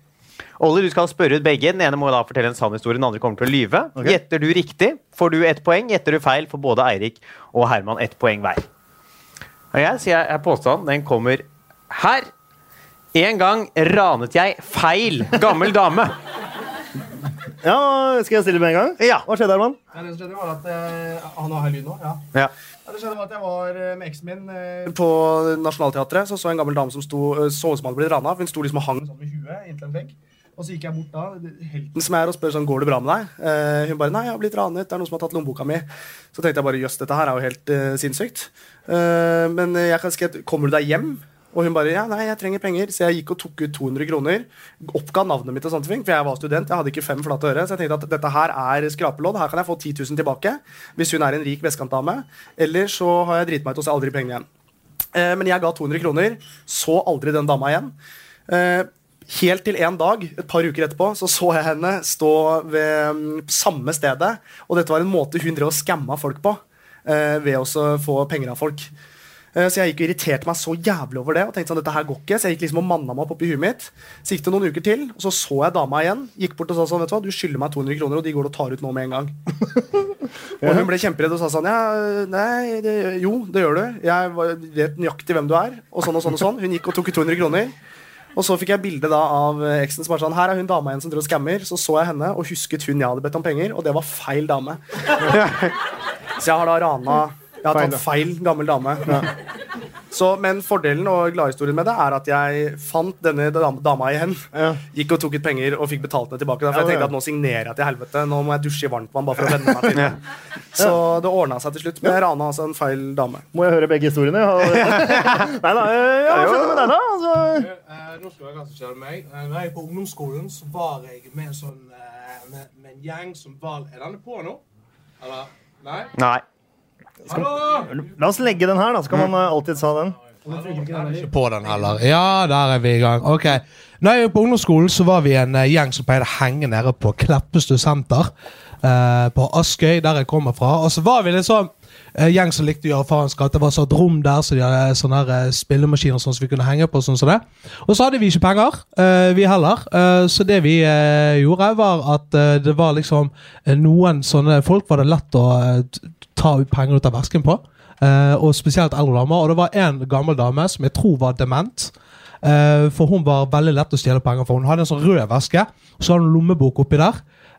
[0.64, 1.74] Olli, du skal spørre ut begge.
[1.76, 3.84] Den ene må da fortelle en sann historie, den andre kommer til å lyve.
[3.94, 4.16] Okay.
[4.16, 5.92] Gjetter du riktig, får du ett poeng.
[5.92, 7.20] Gjetter du feil, får både Eirik
[7.52, 8.64] og Herman ett poeng hver.
[9.74, 11.44] Og jeg sier jeg påstanden, den kommer
[12.04, 12.28] her.
[13.18, 13.64] En gang
[13.96, 16.06] ranet jeg feil gammel dame.
[17.66, 17.78] Ja,
[18.24, 18.92] Skal jeg stille med en gang?
[19.02, 19.18] Ja.
[19.26, 19.74] Hva skjedde, Herman?
[19.96, 21.96] Ja, det som skjedde var at eh, Han har lyd nå?
[22.04, 22.12] Ja.
[22.36, 22.48] Ja.
[22.86, 25.08] Ja, Det skjedde var at jeg var eh, med eksen min eh, På
[25.64, 28.00] Nationaltheatret så, så jeg en gammel dame som sto, eh, så ut som hun hadde
[28.04, 28.36] blitt rana.
[28.38, 30.12] Hun sto liksom og hang sånn med huet inntil en vegg.
[30.58, 31.50] Og så gikk jeg bort da.
[31.74, 33.34] helten som er og spør sånn, går det bra med deg.
[33.50, 35.66] Eh, hun bare nei, jeg har blitt ranet, det er noen som har tatt lommeboka
[35.70, 35.78] mi.
[36.34, 38.48] Så tenkte jeg bare jøss, dette her er jo helt eh, sinnssykt.
[38.90, 41.12] Eh, men jeg kan skrive kommer du deg hjem?
[41.58, 42.92] Og hun bare ja, nei, jeg trenger penger.
[42.94, 44.44] Så jeg gikk og tok ut 200 kroner.
[45.00, 46.70] Oppga navnet mitt og sånne ting, for jeg var student.
[46.70, 47.64] Jeg hadde ikke fem flate øre.
[47.66, 49.40] Så jeg tenkte at dette her er skrapelodd.
[49.42, 50.54] Her kan jeg få 10 000 tilbake
[51.00, 52.20] hvis hun er en rik vestkantdame.
[52.68, 54.52] Eller så har jeg driti meg ut og så aldri pengene igjen.
[55.18, 56.38] Eh, men jeg ga 200 kroner.
[56.70, 57.90] Så aldri den dama igjen.
[58.54, 58.86] Eh,
[59.28, 62.30] Helt til en dag, et par uker etterpå, så så jeg henne stå
[62.72, 64.38] ved mm, samme stedet.
[64.70, 66.54] Og dette var en måte hun drev og skamma folk på.
[67.04, 68.86] Eh, ved å få penger av folk.
[69.58, 71.46] Eh, så jeg gikk og irriterte meg så jævlig over det.
[71.48, 73.34] Og tenkte sånn, dette her går ikke Så jeg gikk liksom og manna meg opp
[73.34, 73.88] oppi huet mitt.
[74.22, 76.28] Så gikk det noen uker til, og så så jeg dama igjen.
[76.44, 78.36] Gikk bort og sa sånn, vet du hva, du skylder meg 200 kroner, og de
[78.38, 79.32] går og tar ut nå med en gang.
[80.62, 81.82] og hun ble kjemperedd og sa sånn, ja,
[82.30, 83.84] nei, det, jo, det gjør du.
[84.06, 84.34] Jeg
[84.78, 86.62] vet nøyaktig hvem du er, og sånn og sånn og sånn.
[86.62, 87.74] Hun gikk og tok ut 200 kroner.
[88.38, 90.68] Og så fikk jeg bilde da av eh, eksen som var sånn Her er hun
[90.70, 91.64] dama igjen som driver og skammer.
[91.66, 94.06] Så så jeg henne og husket hun jeg hadde bedt om penger, og det var
[94.06, 94.78] feil dame.
[96.38, 97.18] så jeg har da rana
[97.58, 98.96] Jeg har Feil, tatt feil gammel dame.
[100.18, 104.32] Så, men fordelen og gladhistorien med det er at jeg fant denne dama igjen.
[104.56, 104.70] Ja.
[104.96, 106.64] Gikk og tok ut penger og fikk betalt det tilbake.
[106.66, 107.10] Da, for Ja, jeg tenkte ja.
[107.12, 108.24] at nå signerer jeg til helvete.
[108.32, 110.08] Nå må jeg dusje i varmt vann bare for å venne meg til det.
[110.80, 110.90] Så
[111.26, 112.02] det ordna seg til slutt.
[112.06, 113.44] Men jeg rana altså en feil dame.
[113.58, 114.42] Må jeg høre begge historiene?
[115.66, 115.86] Nei da.
[115.92, 117.00] eh, Ja, hva skjedde med deg, da?
[117.12, 119.26] Altså, Eh, nå skal jeg hva som meg.
[119.30, 123.02] Eh, når jeg på ungdomsskolen, så var jeg med en sånn eh, med, med en
[123.06, 124.56] gjeng som var Er denne på nå?
[125.24, 125.50] Eller?
[125.86, 126.04] Nei?
[126.22, 126.38] Nei.
[127.32, 128.14] Hallo!
[128.20, 129.02] la oss legge den her, da.
[129.04, 130.14] Så kan man eh, alltid ta den.
[130.48, 132.00] Ikke på den heller.
[132.08, 133.26] Ja, der er vi i gang.
[133.28, 133.46] Ok.
[134.00, 136.70] Når jeg gikk på ungdomsskolen, så var vi en eh, gjeng som pleide å henge
[136.72, 138.30] nede på Kleppestø senter.
[138.84, 140.78] eh, på Askøy, der jeg kommer fra.
[140.86, 141.68] Og så var vi litt sånn
[142.34, 143.52] gjeng som likte å gjøre faenskap.
[143.54, 146.44] Det var så et rom der så de hadde sånne her, eh, spillemaskiner sånn som
[146.44, 147.02] vi kunne henge på.
[147.04, 147.40] sånn som det.
[147.88, 149.84] Og så hadde vi ikke penger, eh, vi heller.
[149.92, 153.30] Eh, så det vi eh, gjorde, var at eh, det var liksom
[153.66, 155.84] eh, noen sånne folk var det lett å eh,
[156.36, 157.60] ta penger ut av vesken på.
[158.02, 159.42] Eh, og spesielt eldre damer.
[159.44, 161.92] Og det var en gammel dame som jeg tror var dement.
[162.42, 164.60] Eh, for hun var veldig lett å stjele penger for.
[164.60, 165.64] Hun hadde en sånn rød veske,
[165.98, 167.18] og så hadde hun lommebok oppi der.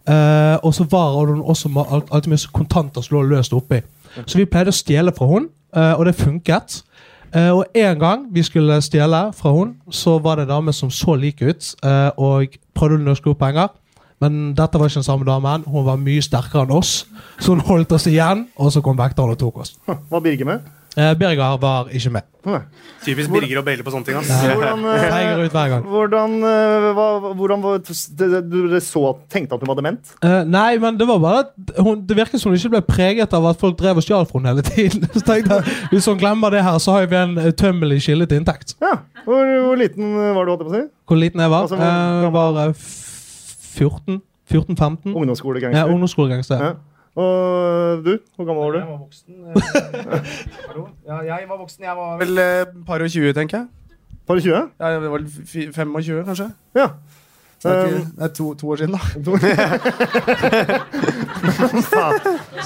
[0.08, 3.82] Eh, og så var hun også alltid mye kontanter som lå løst oppi.
[4.24, 6.82] Så vi pleide å stjele fra hun, eh, og det funket.
[7.34, 10.90] Eh, og en gang vi skulle stjele fra hun, så var det en dame som
[10.90, 13.68] så lik ut, eh, og prøvde å norske opp penger.
[14.20, 15.62] Men dette var ikke den samme damen.
[15.68, 17.06] Hun var mye sterkere enn oss,
[17.38, 19.76] så hun holdt oss igjen, og så kom vekteren og tok oss.
[19.86, 20.66] Hva Birger med?
[20.96, 22.22] Eh, Birger var ikke med.
[23.04, 24.16] Typisk Birger å baile på sånne ting.
[24.16, 24.30] ass.
[24.42, 25.82] Hvordan, eh, ut hver gang.
[25.84, 30.00] hvordan, eh, hva- hvordan var- det- det- Du så, tenkte at hun var dement?
[30.24, 31.52] Eh, nei, men det var bare at
[31.84, 34.38] hun, Det virket som hun ikke ble preget av at folk drev og stjal fra
[34.40, 35.06] henne hele tiden.
[35.14, 38.40] Så tenkte jeg, Hvis hun glemmer det her, så har vi en utømmelig kilde til
[38.40, 38.74] inntekt.
[38.80, 38.96] Ja.
[39.24, 40.88] Hvor, hvor liten var du, holdt jeg på å si?
[41.06, 41.62] Hvor liten jeg var?
[41.68, 42.32] Altså, hvor Eh, gammel?
[42.32, 44.22] var eh, f- 14?
[44.50, 45.12] 14-15?
[45.12, 45.90] Ja, Ungdomsskolegangster.
[45.92, 46.58] ungdomsskolegangster.
[46.64, 46.72] Ja.
[47.18, 48.12] Og du?
[48.36, 48.78] Hvor gammel var du?
[48.78, 49.34] Jeg var voksen.
[49.50, 49.54] eh,
[50.68, 50.84] Hallo?
[51.06, 51.84] Ja, jeg var voksen.
[51.84, 53.96] Jeg var vel eh, par og 20, tenker jeg.
[54.28, 54.54] Par og 20?
[54.80, 55.26] Ja, jeg var vel
[55.74, 56.46] 25, kanskje.
[56.78, 56.86] Ja.
[57.58, 58.98] Så det er, Um, det er to, to år siden, da.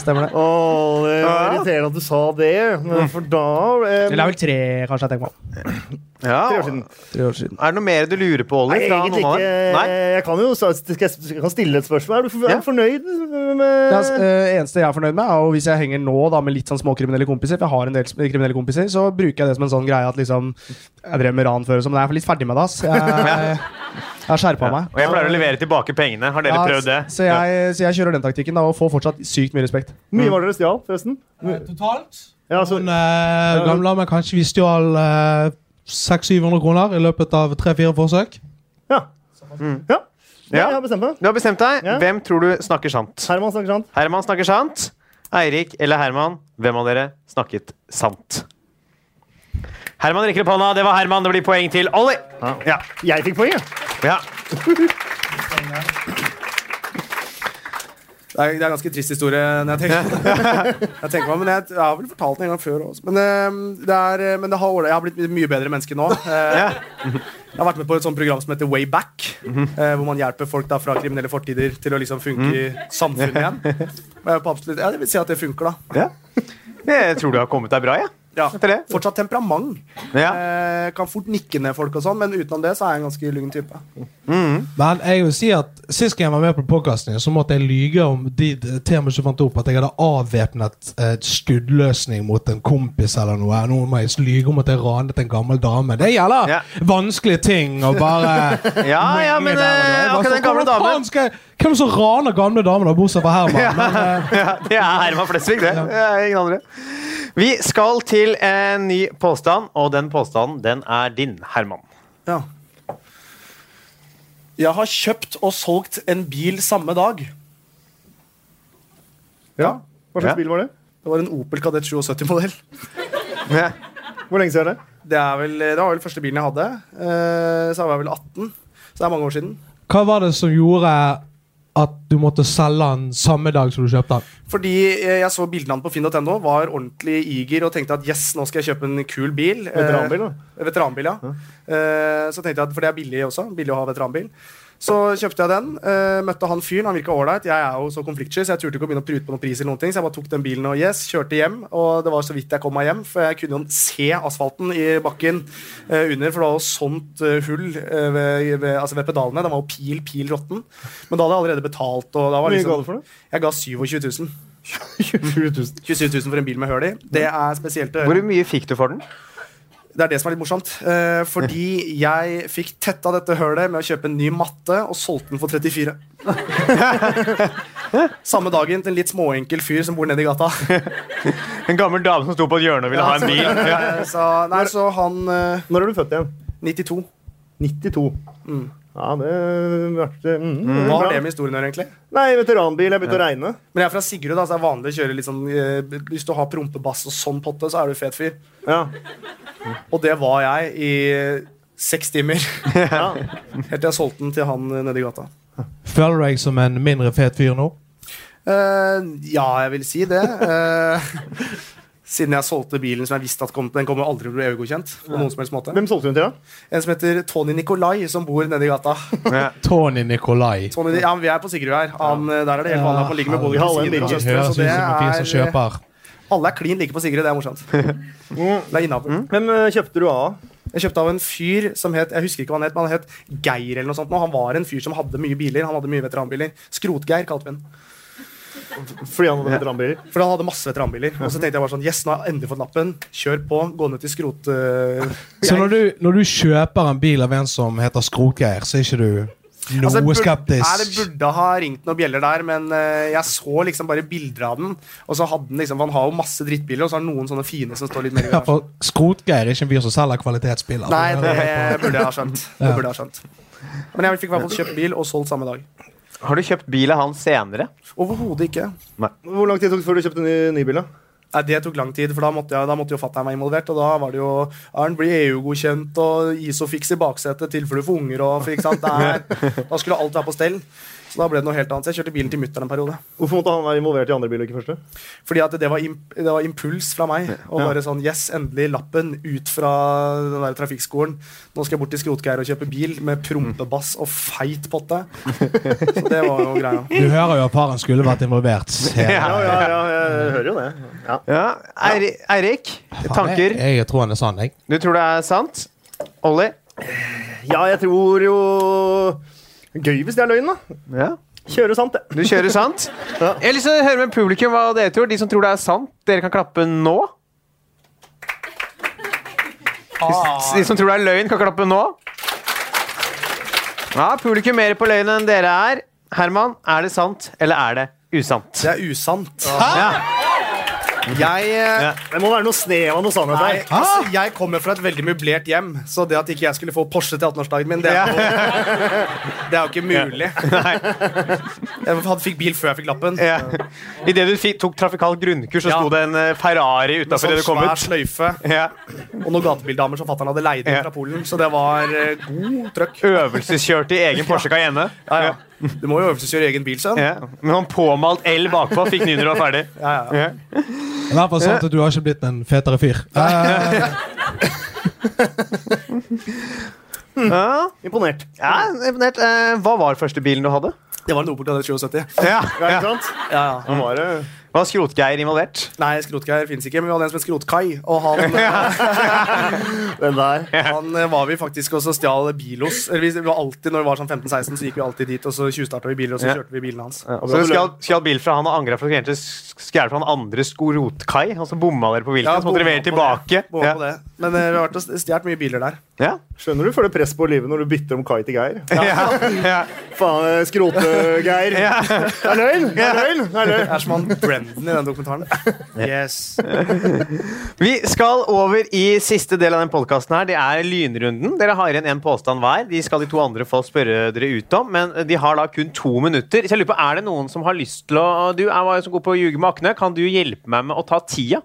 [0.03, 0.31] Stemmer det.
[0.37, 2.53] Åh, det var irriterende at du sa det.
[3.13, 3.45] For da
[3.81, 4.57] um, Eller det er vel tre,
[4.91, 5.33] kanskje, jeg tenker på.
[6.23, 6.43] Ja.
[6.51, 6.83] Tre år siden.
[7.15, 7.55] Tre år siden.
[7.59, 8.79] Er det noe mer du lurer på, Olli?
[8.79, 9.49] Nei, egentlig ikke.
[9.75, 9.87] Nei?
[10.19, 12.15] Jeg kan jo jeg kan stille et spørsmål.
[12.19, 12.57] Er du, for, er Ja.
[12.69, 13.03] fornøyd
[13.57, 16.53] med er, eh, eneste jeg er fornøyd med, er hvis jeg henger nå da, med
[16.55, 19.57] litt sånn småkriminelle kompiser, for jeg har en del kriminelle kompiser, så bruker jeg det
[19.57, 20.53] som en sånn greie at liksom
[21.03, 22.83] Jeg drev med ran før, sånn, men jeg er litt ferdig med det, ass.
[22.83, 23.59] Jeg,
[24.23, 24.91] jeg, har skjerpa meg.
[24.95, 26.31] Og jeg pleier å levere tilbake pengene.
[26.35, 26.99] Har dere Ja, prøvd det?
[27.13, 29.91] Så jeg, så jeg kjører den taktikken da, og får fortsatt sykt mye respekt.
[30.15, 31.19] Mye var dere stjal, forresten?
[31.67, 32.23] Totalt?
[32.53, 35.51] Ja, så, Hun eh, gamle damen kanskje vi stjal eh,
[35.89, 38.39] 600-700 kroner i løpet av tre-fire forsøk.
[38.93, 39.05] ja.
[39.91, 40.01] ja.
[40.53, 41.15] Ja, jeg har bestemt meg.
[41.17, 41.87] Du har bestemt deg.
[41.87, 41.95] Ja.
[41.97, 43.25] Hvem tror du snakker sant?
[43.25, 43.87] Herman snakker sant.
[43.97, 44.91] Herman snakker sant.
[45.33, 48.43] Eirik eller Herman, hvem av dere snakket sant?
[50.03, 50.75] Herman rekker opp hånda.
[50.77, 51.25] Det var Herman.
[51.25, 52.19] Det blir poeng til Olli.
[52.69, 52.83] Ja.
[53.07, 53.92] Jeg fikk poeng, jeg.
[54.03, 54.19] Ja.
[58.33, 60.07] Det er, det er en ganske trist historie når jeg tenker,
[61.03, 63.05] jeg tenker meg, men jeg, jeg har vel fortalt den en gang før også.
[63.09, 66.09] Men, eh, det er, eh, men det har, jeg har blitt mye bedre menneske nå.
[66.25, 66.81] Eh,
[67.53, 70.49] Jeg har vært med på et sånt program som heter Wayback, Back, hvor man hjelper
[70.49, 73.59] folk da fra kriminelle fortider til å liksom funke i samfunnet igjen.
[74.25, 76.01] Og jeg, på absolutt, jeg vil si at det funker, da.
[76.01, 76.47] ja.
[76.89, 78.09] Jeg tror du har kommet deg bra, jeg.
[78.09, 78.22] Ja.
[78.35, 78.79] Det.
[78.91, 79.77] Fortsatt temperament.
[80.17, 80.31] Ja.
[80.33, 83.09] Eh, kan fort nikke ned folk og sånn, men utenom det så er jeg en
[83.11, 83.81] ganske lugn type.
[84.27, 87.67] Men jeg vil si at sist gang jeg var med på podkasten, så måtte jeg
[87.69, 92.49] lyge om de de temaene som fant opp at jeg hadde avvæpnet eh, skuddløsning mot
[92.49, 93.61] en kompis eller noe.
[93.69, 95.97] Nå må jeg lyge om at jeg ranet en gammel dame.
[96.01, 96.61] Det gjelder Ja.
[96.83, 101.05] vanskelige ting Og bare Ja, ja, men eh, akkurat den gamle damen
[101.61, 103.77] Hvem som raner gamle damer, da, bortsett fra Herman?
[103.77, 105.75] Men, eh, ja, Det er Herman Flesvig, det.
[105.77, 106.59] det er ingen andre.
[107.39, 111.81] Vi skal til en ny påstand, og den påstanden den er din, Herman.
[112.29, 112.41] Ja.
[114.61, 117.23] Jeg har kjøpt og solgt en bil samme dag.
[119.59, 119.79] Ja.
[120.13, 120.39] Hva slags Ja.
[120.39, 120.69] bil var det?
[121.03, 122.53] Det var en Opel Kadett 77-modell.
[123.51, 123.73] Ja.
[124.31, 124.81] Hvor lenge siden er det?
[125.11, 126.67] Det, er vel, det var vel første bilen jeg hadde.
[126.95, 128.53] Eh, så jeg var vel 18.
[128.95, 129.51] Så det er mange år siden.
[129.93, 130.93] hva var det som gjorde
[131.79, 134.33] at du måtte selge den samme dag som du kjøpte den?
[134.53, 138.33] Fordi eh, jeg så bildene hans på finn.no, var ordentlig eager og tenkte at yes,
[138.37, 139.65] nå skal jeg kjøpe en kul bil.
[139.71, 140.67] Eh, Veteranbil, da?
[140.69, 141.33] Veteranbil, ja.
[141.65, 143.47] Eh, så tenkte jeg at, For det er billig også.
[143.57, 144.29] Billig å ha veteranbil.
[144.83, 145.69] Så kjøpte jeg den.
[145.79, 146.89] Uh, møtte han fyren.
[146.91, 147.47] Han virka ålreit.
[147.47, 149.43] Jeg er jo så konfliktsky, så jeg turte ikke å begynne å prute på noen
[149.43, 149.61] pris.
[149.61, 151.61] eller noen ting Så jeg bare tok den bilen og yes, kjørte hjem.
[151.71, 154.75] Og det var så vidt jeg kom meg hjem, for jeg kunne jo se asfalten
[154.75, 156.35] i bakken uh, under.
[156.35, 159.47] For det var jo sånt uh, hull ved, ved, altså ved pedalene.
[159.47, 160.65] Den var jo pil, pil råtten.
[160.67, 162.11] Men da hadde jeg allerede betalt.
[162.11, 163.21] Og da Hvor mye liksom, ga du for det?
[163.37, 164.33] Jeg ga 27 000.
[164.63, 166.23] 27 000.
[166.27, 166.97] for en bil med hull i.
[167.15, 169.03] Det er spesielt Hvor mye fikk du for den?
[169.93, 170.71] Det er det som er litt morsomt.
[170.89, 171.65] Eh, fordi
[172.05, 175.53] jeg fikk tetta dette hølet med å kjøpe en ny matte og solgte den for
[175.53, 175.93] 34.
[178.33, 180.49] Samme dagen til en litt småenkel fyr som bor nede i gata.
[181.71, 183.43] En gammel dame som sto på et hjørne og ville ha en bil.
[183.45, 183.77] Ja.
[183.93, 186.31] Eh, Så, nei, så han eh, Når er du født igjen?
[186.67, 186.97] 92.
[187.63, 188.09] 92.
[188.93, 189.29] Ja, det
[189.97, 190.57] ble mm,
[190.89, 191.87] Hva har det med historien å gjøre, egentlig?
[192.13, 192.91] Nei, veteranbil.
[192.93, 193.53] Jeg begynte å regne.
[193.73, 195.97] Men jeg er fra Sigrud, da, så det er vanlig å kjøre litt sånn eh,
[196.11, 198.37] Hvis du har prompebass og sånn potte, så er du fet fyr.
[198.67, 198.83] Ja.
[199.89, 200.93] Og det var jeg i
[201.83, 202.43] seks timer.
[202.77, 203.07] ja.
[203.57, 205.29] Helt til jeg solgte den til han eh, nede i gata.
[205.89, 207.73] Føler du deg som en mindre fet fyr nå?
[208.43, 208.99] Uh,
[209.31, 210.23] ja, jeg vil si det.
[210.23, 211.13] Eh,
[212.13, 214.45] siden jeg solgte bilen som jeg visste at kom, den kommer aldri til å bli
[214.51, 214.91] EU-godkjent.
[215.07, 215.73] på noen som helst måte.
[215.73, 216.57] Hvem solgte hun til, da?
[216.77, 218.93] En som heter Tony Nikolai, som bor nede i gata.
[219.65, 220.69] Tony Nikolai.
[220.75, 221.95] Tony, ja, Vi er på Sigrud her.
[221.99, 224.45] Han, eh, Der er det helt vanlig at man ligger med både kusiner og søstre.
[224.45, 225.81] Så det er, kjøper.
[226.33, 227.25] alle er klin like på Sigrud.
[227.25, 227.65] Det er morsomt.
[228.73, 229.25] Det er innafor.
[229.33, 230.37] Hvem eh, kjøpte du av?
[230.73, 232.95] Jeg kjøpte av en fyr som het Jeg husker ikke hva han het, men han
[232.95, 233.09] het
[233.45, 234.09] Geir eller noe sånt.
[234.13, 234.21] nå.
[234.23, 235.65] Han var en fyr som hadde mye biler.
[235.69, 236.53] Han hadde mye veteranbiler.
[236.73, 237.65] Skrotgeir kalte vi den.
[239.05, 239.99] Fordi han hadde veteranbiler.
[240.15, 241.13] For han hadde masse veteranbiler.
[241.21, 242.95] Og så tenkte jeg bare sånn Yes, nå har jeg endelig fått lappen.
[243.23, 243.61] Kjør på.
[243.79, 244.49] Gå ned til skrot...
[244.49, 245.13] Uh,
[245.45, 248.87] Så når du, når du kjøper en bil av en som heter Skrotgeir, så er
[248.87, 250.65] ikke du noe Altså, burde- skeptisk?
[250.67, 254.49] Nei, det burde ha ringt noen bjeller der, men uh, jeg så liksom bare bilder
[254.49, 254.73] av den.
[255.07, 257.31] Og så hadde den liksom, Han har jo masse drittbiler, og så har han noen
[257.31, 260.25] sånne fine som står litt mer Ja, for Skrotgeir er ikke en fyr som selger
[260.25, 260.91] kvalitetsbiler.
[260.91, 261.37] Nei, det
[261.85, 262.43] burde jeg ha skjønt.
[262.59, 263.23] Det burde jeg ha skjønt.
[263.95, 265.63] Men jeg fikk i hvert fall kjøpt bil og solgt samme dag.
[266.23, 267.69] Har du kjøpt bil av han senere?
[267.99, 268.69] Overhodet ikke.
[269.27, 270.79] Hvor lang tid tok det før du kjøpte ny, ny bil?
[270.83, 270.85] da?
[271.33, 273.71] Nei, Det tok lang tid, for da måtte, jeg, da måtte jo fatter'n være involvert.
[273.73, 274.31] Og da var det jo
[274.79, 278.85] Arn blir EU-godkjent og Isofix i baksetet, tilfelle du får unger og for, ikke sant?
[278.85, 280.59] Det er, Da skulle alt være på stell.
[281.13, 281.85] Så da ble det noe helt annet.
[281.85, 282.95] Så jeg kjørte bilen til mutter'n en periode.
[283.19, 284.77] Hvorfor måtte han være involvert i andre biler, ikke første?
[285.29, 287.29] Fordi at det var, imp det var impuls fra meg.
[287.51, 289.73] Og bare sånn Yes, endelig lappen ut fra
[290.25, 291.19] den der trafikkskolen.
[291.53, 295.03] Nå skal jeg bort til Skrotgeir og kjøpe bil med prompebass og feit potte.
[295.37, 296.83] Så det var jo greia.
[296.89, 298.73] Du hører jo at faren skulle vært involvert.
[298.73, 299.13] ser.
[299.13, 300.69] Ja, ja, ja, jeg hører jo det.
[301.11, 301.19] Ja.
[301.29, 301.45] Ja.
[302.33, 302.73] Eirik,
[303.13, 303.59] tanker?
[303.61, 304.57] Jeg, jeg tror han er sann, jeg.
[304.65, 305.67] Du tror det er sant?
[306.25, 306.49] Olli?
[307.51, 308.37] ja, jeg tror jo
[309.73, 310.77] Gøy hvis det er løgn, da.
[310.99, 311.11] Ja.
[311.49, 312.03] Kjøre sant, det.
[312.15, 312.91] Du kjører sant?
[313.23, 313.33] Ja.
[313.41, 315.07] Jeg har lyst til å høre med publikum hva dere tror.
[315.11, 316.97] De som tror det er sant, dere kan klappe nå.
[320.03, 321.81] De som tror det er løgn, kan klappe nå.
[323.95, 325.85] Ja, publikum mer på løgn enn dere er.
[326.13, 327.87] Herman, er det sant, eller er det
[328.21, 328.51] usant?
[328.59, 329.47] Det er usant.
[329.49, 330.22] Ja.
[331.19, 333.63] Jeg eh, Det må være noe snev av noe sannhet her.
[333.75, 336.85] altså, jeg kommer fra et veldig møblert hjem, så det at ikke jeg skulle få
[336.93, 338.15] Porsche til 18-årsdagen min, det er, jo,
[339.51, 340.29] det er jo ikke mulig.
[341.83, 343.17] Jeg fikk bil før jeg fikk lappen.
[343.21, 343.39] Ja.
[344.09, 345.79] Idet du fikk, tok trafikalt grunnkurs, så Ja.
[345.81, 347.65] sto det en eh, Ferrari utafor sånn det du kom ut.
[347.67, 348.69] svær sløyfe Ja.
[349.25, 351.25] og noen gatebildamer som fatter'n hadde leid inn fra Polen.
[351.29, 353.03] Så det var eh, god trøkk.
[353.13, 354.89] Øvelseskjørte i egen Porsche Cayenne.
[355.11, 355.35] Ja, ja.
[355.81, 356.99] Du må jo øvelseskjøre egen bil, sønn.
[356.99, 357.15] Ja.
[357.41, 358.85] Men han påmalt L bakpå.
[358.91, 359.65] Fikk den når du var ferdig.
[359.81, 360.05] Ja, ja.
[360.13, 360.29] Ja.
[361.13, 363.03] I hvert fall sant at du har ikke blitt en fetere fyr.
[363.15, 363.87] Eh,
[367.15, 367.71] Ja.
[367.85, 368.23] Imponert.
[368.39, 368.53] Ja,
[368.89, 369.19] imponert.
[369.21, 370.71] Eh, Hva var første bilen du hadde?
[371.07, 371.99] Det var en Opel Kadett 77.
[372.25, 373.09] Ja, Ja, ikke sant?
[373.33, 373.57] Ja, ja.
[373.69, 374.07] Nå var det
[374.53, 375.63] Var Skrotgeir involvert?
[375.81, 377.79] Nei, Skrotgeir fins ikke, men vi hadde en som het Skrotkai.
[377.89, 378.35] Og han,
[380.03, 380.45] den der.
[380.69, 382.83] han eh, var vi faktisk også stjal bil hos.
[382.93, 385.37] Eller vi, var alltid, når vi var sånn 15-16, så gikk vi alltid dit, og
[385.37, 386.37] så tjuvstarta vi biler, og så Ja.
[386.41, 387.01] kjørte vi bilene hans.
[387.07, 390.45] Så du stjal bil fra han og angra for du egentlig stjal fra han andre
[390.45, 391.33] Skrotkai?
[391.39, 392.43] Og så bomma dere på hvilken?
[392.43, 393.45] så måtte dere levere tilbake?
[393.65, 393.73] Ja.
[393.73, 393.95] på det.
[394.21, 395.81] Men eh, vi har vært og stjålet mye biler der.
[396.01, 396.15] Ja.
[396.41, 398.63] Skjønner du føler press på livet når du bytter om Kai til Geir?
[398.73, 399.05] Ja.
[399.45, 399.59] Ja.
[399.99, 401.55] Faen, skrote-Geir.
[401.61, 401.75] Ja.
[401.85, 402.65] Det er løgn!
[402.73, 403.21] Det er løgn!
[403.29, 403.67] Det er løgn.
[403.69, 405.27] Det er som han Brendan i den dokumentaren.
[405.77, 406.17] Yes.
[407.61, 410.27] Vi skal over i siste del av den podkasten her.
[410.33, 411.37] Det er lynrunden.
[411.41, 412.65] Dere har igjen en påstand hver.
[412.73, 415.71] De skal de to andre få spørre dere ut om, men de har da kun
[415.77, 416.49] to minutter.
[416.49, 418.81] Så jeg lurer på, Er det noen som har lyst til å Du er jo
[418.89, 419.77] så god på å ljuge med Akne.
[419.79, 421.45] Kan du hjelpe meg med å ta tida?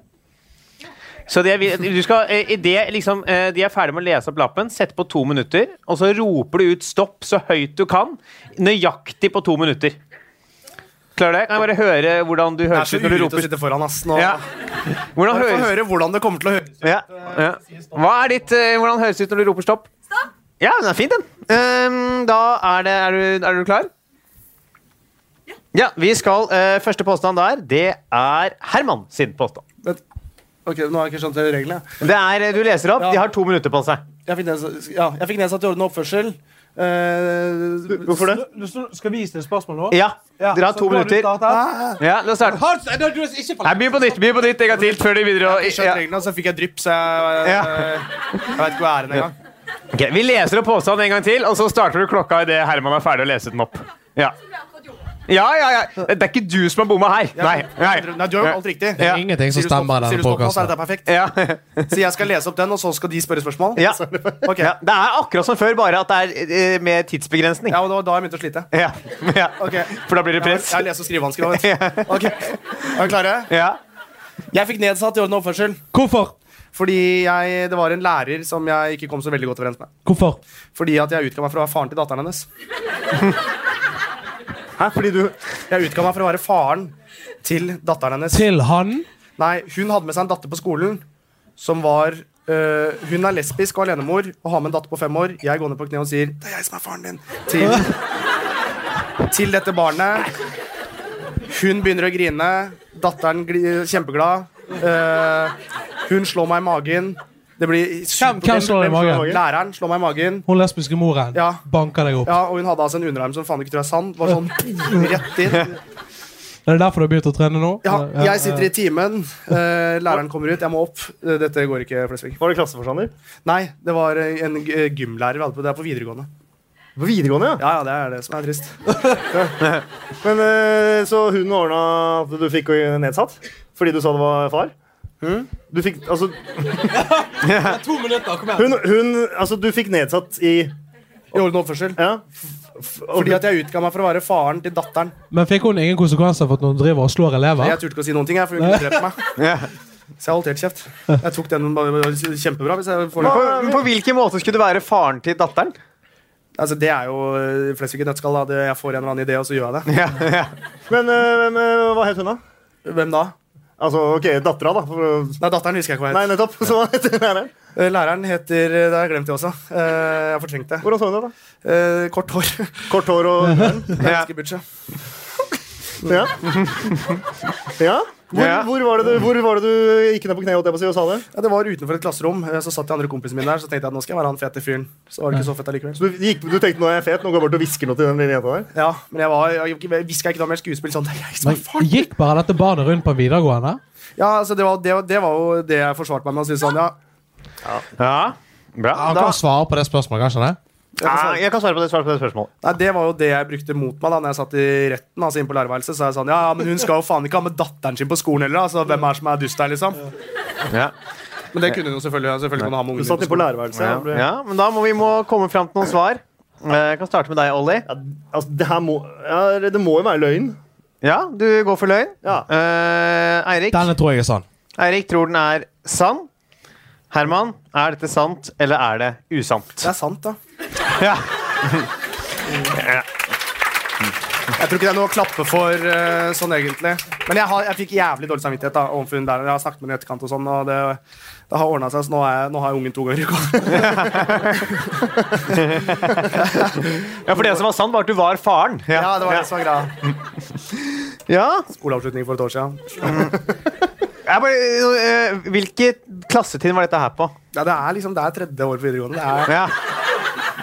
[1.28, 4.40] Så det, du skal, eh, det liksom, eh, de er ferdig med å lese opp
[4.40, 8.16] lappen, sett på to minutter, og så roper du ut stopp så høyt du kan.
[8.58, 9.98] Nøyaktig på to minutter.
[11.18, 11.46] Klarer du det?
[11.50, 13.60] Kan jeg bare høre hvordan du er høres ut når du uryddig å roper sitte
[13.60, 14.00] foran, ass.
[14.08, 14.18] Nå.
[14.22, 14.36] ja.
[15.18, 16.82] Hvordan Bare få høres høre hvordan det kommer til å høres ut.
[16.86, 17.00] ja,
[17.42, 17.52] ja.
[17.92, 19.88] Hva er ditt, eh, Hvordan høres det ut når du roper stopp?
[20.08, 20.34] Stopp!
[20.62, 21.26] Ja, den er fin, den.
[21.52, 23.90] Um, da er, det, er, du, er du klar?
[25.78, 25.92] Ja.
[25.96, 29.66] vi skal uh, Første påstand der, det er Herman sin påstand.
[30.68, 31.82] Ok, Nå har jeg ikke skjønt reglene.
[32.00, 33.02] Det er, eh, Du leser opp.
[33.08, 33.12] Ja.
[33.12, 34.00] De har to minutter på seg.
[34.28, 36.34] Jeg fikk nedsatt, ja, jeg fikk nedsatt i orden og oppførsel.
[36.78, 38.68] Eh, Hvorfor det?
[38.94, 39.88] Skal vi stille spørsmål nå?
[39.98, 41.24] Ja, Dere har to minutter.
[41.24, 42.60] Ja, La oss starte.
[42.62, 44.20] Nei, Begynn på nytt.
[44.20, 45.56] begynn på nytt en gang til før de videre.
[45.64, 45.96] Jeg skjønte Ja.
[45.96, 47.64] reglene, så fikk jeg drypp, så jeg, Ja.
[47.64, 48.00] jeg,
[48.34, 49.34] jeg veit ikke hvor æren engang.
[49.94, 52.94] Ok, vi leser opp påstanden en gang til, og så starter du klokka idet Herman
[52.94, 53.76] er ferdig å lese den opp.
[54.16, 54.32] Ja.
[55.28, 55.82] Ja, ja, ja.
[56.08, 57.30] Det er ikke du som har bomma her.
[57.36, 57.56] Nei.
[57.80, 57.96] nei.
[58.18, 58.94] Nei, du har jo alt riktig.
[58.98, 59.16] Det Ja.
[59.20, 60.68] Ingenting som Sier du stopp- stemmer i sier denne du stopp nå, så er podkasten.
[60.68, 61.04] dette perfekt.
[61.12, 61.86] Ja.
[61.92, 63.76] Så jeg skal lese opp den, og så skal de spørre spørsmål?
[63.84, 63.92] Ja.
[64.52, 64.60] Ok.
[64.64, 64.74] ja.
[64.82, 67.74] Det er akkurat som før, bare at det er eh, med tidsbegrensning.
[67.76, 68.66] Ja, og det var da jeg begynte å slite.
[68.72, 68.92] Ja.
[69.36, 69.48] ja.
[69.62, 69.76] Ok.
[70.08, 70.72] For da blir det press.
[70.72, 72.04] Jeg har lese- og skrivevansker òg, vet du.
[72.18, 72.26] Ok.
[72.32, 73.36] Er vi klare?
[73.52, 73.70] Ja.
[74.54, 76.36] Jeg fikk nedsatt i orden og oppførsel Hvorfor?
[76.78, 79.90] fordi jeg, det var en lærer som jeg ikke kom så veldig godt overens med.
[80.06, 80.36] Hvorfor?
[80.78, 82.44] Fordi at jeg utga meg for å være faren til datteren hennes.
[84.78, 84.90] Hæ?
[84.94, 85.22] Fordi du
[85.72, 86.88] Jeg utga meg for å være faren
[87.48, 88.36] til datteren hennes.
[88.38, 89.00] Til han?
[89.42, 91.00] Nei, Hun hadde med seg en datter på skolen
[91.58, 95.18] som var øh, Hun er lesbisk og alenemor og har med en datter på fem
[95.18, 95.38] år.
[95.44, 97.20] Jeg går ned på kne og sier 'Det er jeg som er faren din'.
[97.50, 97.70] Til,
[99.34, 100.30] til dette barnet.
[101.62, 102.72] Hun begynner å grine.
[103.02, 104.46] Datteren gli, kjempeglad.
[104.68, 105.50] Uh,
[106.10, 107.16] hun slår meg i magen.
[107.58, 109.32] Det blir Hvem, hvem slår deg i magen?
[109.34, 110.36] Læreren slår meg i magen.
[110.46, 111.52] Hun lesbiske moren Ja.
[111.66, 112.28] banker deg opp.
[112.30, 114.12] Ja, og hun hadde altså en underarm som faen ikke tror jeg er sann.
[114.18, 114.52] Var sånn
[115.14, 115.78] rett inn.
[116.68, 117.72] Er det derfor du har begynt å trene nå?
[117.88, 117.96] Ja,
[118.28, 119.22] jeg sitter i timen.
[119.48, 120.60] eh, læreren kommer ut.
[120.60, 121.00] Jeg må opp.
[121.24, 122.34] Eh, Dette går ikke, Flesvig.
[122.38, 123.10] Var det klasseforstander?
[123.48, 125.64] Nei, det var eh, en gymlærer vi hadde på.
[125.64, 126.28] Det er på videregående.
[126.98, 127.58] På videregående, ja.
[127.62, 128.68] Ja, ja, det er det som er trist.
[130.26, 131.82] Men Så hun ordna
[132.26, 133.38] at du fikk nedsatt?
[133.78, 134.72] Fordi du sa det var far?
[135.22, 136.28] Du fikk Altså,
[137.86, 138.60] To minutter, kom igjen.
[138.62, 141.96] hun, hun, altså du fikk nedsatt i I orden oppførsel.
[141.98, 142.20] Ja.
[142.78, 145.10] Fordi at jeg utga meg for å være faren til datteren.
[145.34, 147.66] Men fikk hun ingen konsekvenser for at hun driver og slår elever?
[147.72, 149.68] Jeg turte ikke å si noen ting, jeg, for hun kunne drept meg.
[150.18, 150.84] Så jeg holdt helt kjeft.
[151.10, 151.66] Jeg tok den
[152.40, 152.78] kjempebra.
[152.80, 153.42] Hvis jeg får På,
[153.74, 155.74] på hvilken måte skulle du være faren til datteren?
[156.58, 158.38] Altså, det er jo eh, flest ikke nøtteskall.
[158.48, 158.62] da.
[158.70, 159.98] Jeg får en eller annen idé, og så gjør jeg det.
[160.00, 160.46] Ja, ja.
[160.94, 162.38] Men men eh, hva het hun, da?
[162.88, 163.26] Hvem da?
[163.78, 164.82] Altså, ok, dattera, da.
[165.38, 166.56] Nei, datteren husker jeg ikke hva nei, nettopp.
[166.68, 167.52] Så hva heter læreren?
[167.78, 169.52] Eh, Læreren heter Det har jeg glemt, det også.
[169.70, 170.80] Eh, Jeg har fortrengt det.
[170.82, 171.74] Hvordan så hun ut, da?
[171.76, 172.50] Eh, Kort hår.
[172.90, 173.46] Kort hår og
[174.02, 174.56] Ganske butch,
[176.04, 176.26] ja.
[176.26, 176.26] Ja.
[177.90, 177.98] ja?
[178.28, 178.58] Hvor, Ja.
[178.68, 181.18] hvor, var det du, hvor var det du gikk ned på kne og sa det?
[181.32, 182.42] Ja, Det var utenfor et klasserom.
[182.44, 183.62] Eh, Så satt de andre kompisene mine der.
[183.64, 184.84] Så tenkte jeg at nå skal jeg være han fete fyren.
[185.08, 185.96] Så var det ikke så fett allikevel.
[185.96, 187.88] Så du, gikk, du tenkte nå er jeg fet, nå går jeg bort og hvisker
[187.88, 188.66] noe til den lille jenta der?
[188.76, 191.08] Ja, men jeg var Jeg, jeg hviska ikke noe mer skuespill sånn.
[191.48, 191.88] Men.
[191.88, 193.78] Gikk bare dette barnet rundt på videregående?
[194.20, 196.60] Ja, altså det var, det, det var jo det jeg forsvarte meg med å si
[196.60, 196.92] sånn, ja.
[197.96, 198.20] ja.
[198.76, 198.94] Bra.
[199.08, 200.56] Han Da, svare på det spørsmålet, kanskje det?
[200.98, 202.50] Jeg kan svare på det, svare på det spørsmålet.
[202.64, 205.24] Nei, Det var jo det jeg brukte mot meg da Når jeg satt i retten.
[205.28, 207.46] Altså inn på lærerværelset Så jeg sånn, ja, men hun skal jo faen ikke ha
[207.46, 208.64] med datteren sin på skolen heller.
[208.66, 209.96] Altså, hvem er som er dust her, liksom?
[210.74, 210.88] Ja.
[211.54, 212.40] Men det kunne hun jo selvfølgelig.
[212.44, 213.82] selvfølgelig kunne ha med Du satt inn inne på lærerværelset.
[213.86, 213.92] Ja.
[213.92, 214.00] Ja.
[214.08, 216.20] ble- ja, men da må vi må komme fram til noen svar.
[216.66, 217.76] Eh, Jeg kan starte med deg, Olli.
[217.86, 217.96] Ja,
[218.34, 220.56] altså, det her må ja, Det må jo være løgn.
[221.06, 222.10] Ja, du går for løgn.
[222.26, 222.40] Ja.
[222.50, 224.44] Eh, Eirik Denne tror jeg er sann.
[224.80, 226.24] Eirik tror den er sann.
[227.14, 229.70] Herman, er dette sant, eller er det usant?
[229.78, 230.34] Det er sant, da.
[231.02, 231.16] Ja.
[234.48, 236.94] Jeg tror ikke det er noe å klappe for uh, sånn, egentlig.
[237.28, 239.44] Men jeg, har, jeg fikk jævlig dårlig samvittighet da overfor hun der.
[239.44, 240.78] Jeg har snakket med henne i etterkant, og sånn, og det,
[241.52, 242.06] det har ordna seg.
[242.08, 243.38] Så nå, er jeg, nå har jeg ungen to ganger i uka.
[247.28, 248.80] ja, for det som var sant, var at du var faren.
[248.88, 249.84] Ja, det var det som var greia.
[251.28, 251.50] Ja.
[251.76, 252.72] Skoleavslutning for et år siden.
[254.28, 254.56] Jeg bare,
[255.04, 257.30] eh, hvilket klassetrinn var dette her på?
[257.56, 259.20] Ja, det er liksom, det er tredje år på videregående.
[259.20, 259.68] Det er, Ja.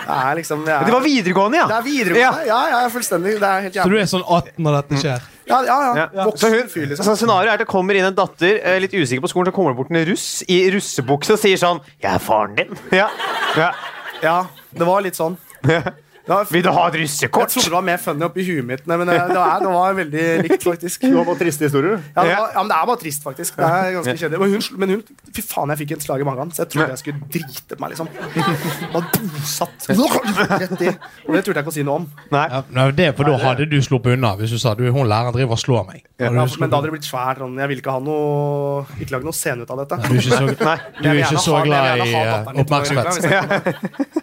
[0.05, 1.67] Det er liksom jeg er, Det var videregående, ja!
[1.71, 2.47] det er videregående.
[2.49, 3.39] Ja, ja, fullstendig.
[3.41, 5.31] Det er helt Så du er sånn 18 når dette skjer?
[5.49, 5.95] Ja, ja, ja.
[6.05, 6.25] Ja.
[6.25, 7.05] Voksen fyr, liksom.
[7.05, 9.57] så Scenarioet er at det kommer inn en datter, eh, litt usikker på skolen, så
[9.57, 12.79] kommer det bort en russ i russebukse og sier sånn 'Jeg er faren din'.
[12.93, 13.11] Ja.
[13.57, 13.73] ja.
[14.23, 14.39] Ja,
[14.73, 15.37] det var litt sånn.
[16.25, 18.87] Det var, Vil du ha et jeg trodde det var mer funny oppi huet mitt,
[18.89, 21.03] men det, det, var, det var veldig likt, faktisk.
[21.05, 21.99] Du har bare triste historier.
[22.15, 23.59] Ja, det var, ja, men det er bare trist, faktisk.
[23.59, 24.41] Det er ganske kjedelig.
[24.41, 25.03] Men hun, men hun
[25.37, 27.85] Fy faen, jeg fikk et slag i magen, så jeg trodde jeg skulle drite på
[27.85, 28.09] meg, liksom.
[28.95, 30.95] Bare bosatt rett i.
[31.27, 32.09] Og det turte jeg ikke å si noe om.
[32.33, 32.47] Nei.
[32.55, 35.37] Ja, det er for da hadde du sluppet unna hvis du sa du, hun læreren
[35.37, 36.07] driver og slår meg.
[36.17, 37.41] Ja, men da hadde det blitt svært.
[37.43, 37.57] Sånn.
[37.59, 39.99] Jeg vil ikke ha noe Ikke lage noe scene ut av dette.
[40.05, 40.77] Du er ikke så, Nei.
[41.01, 43.11] du er ikke så glad i eh, oppmerksomhet.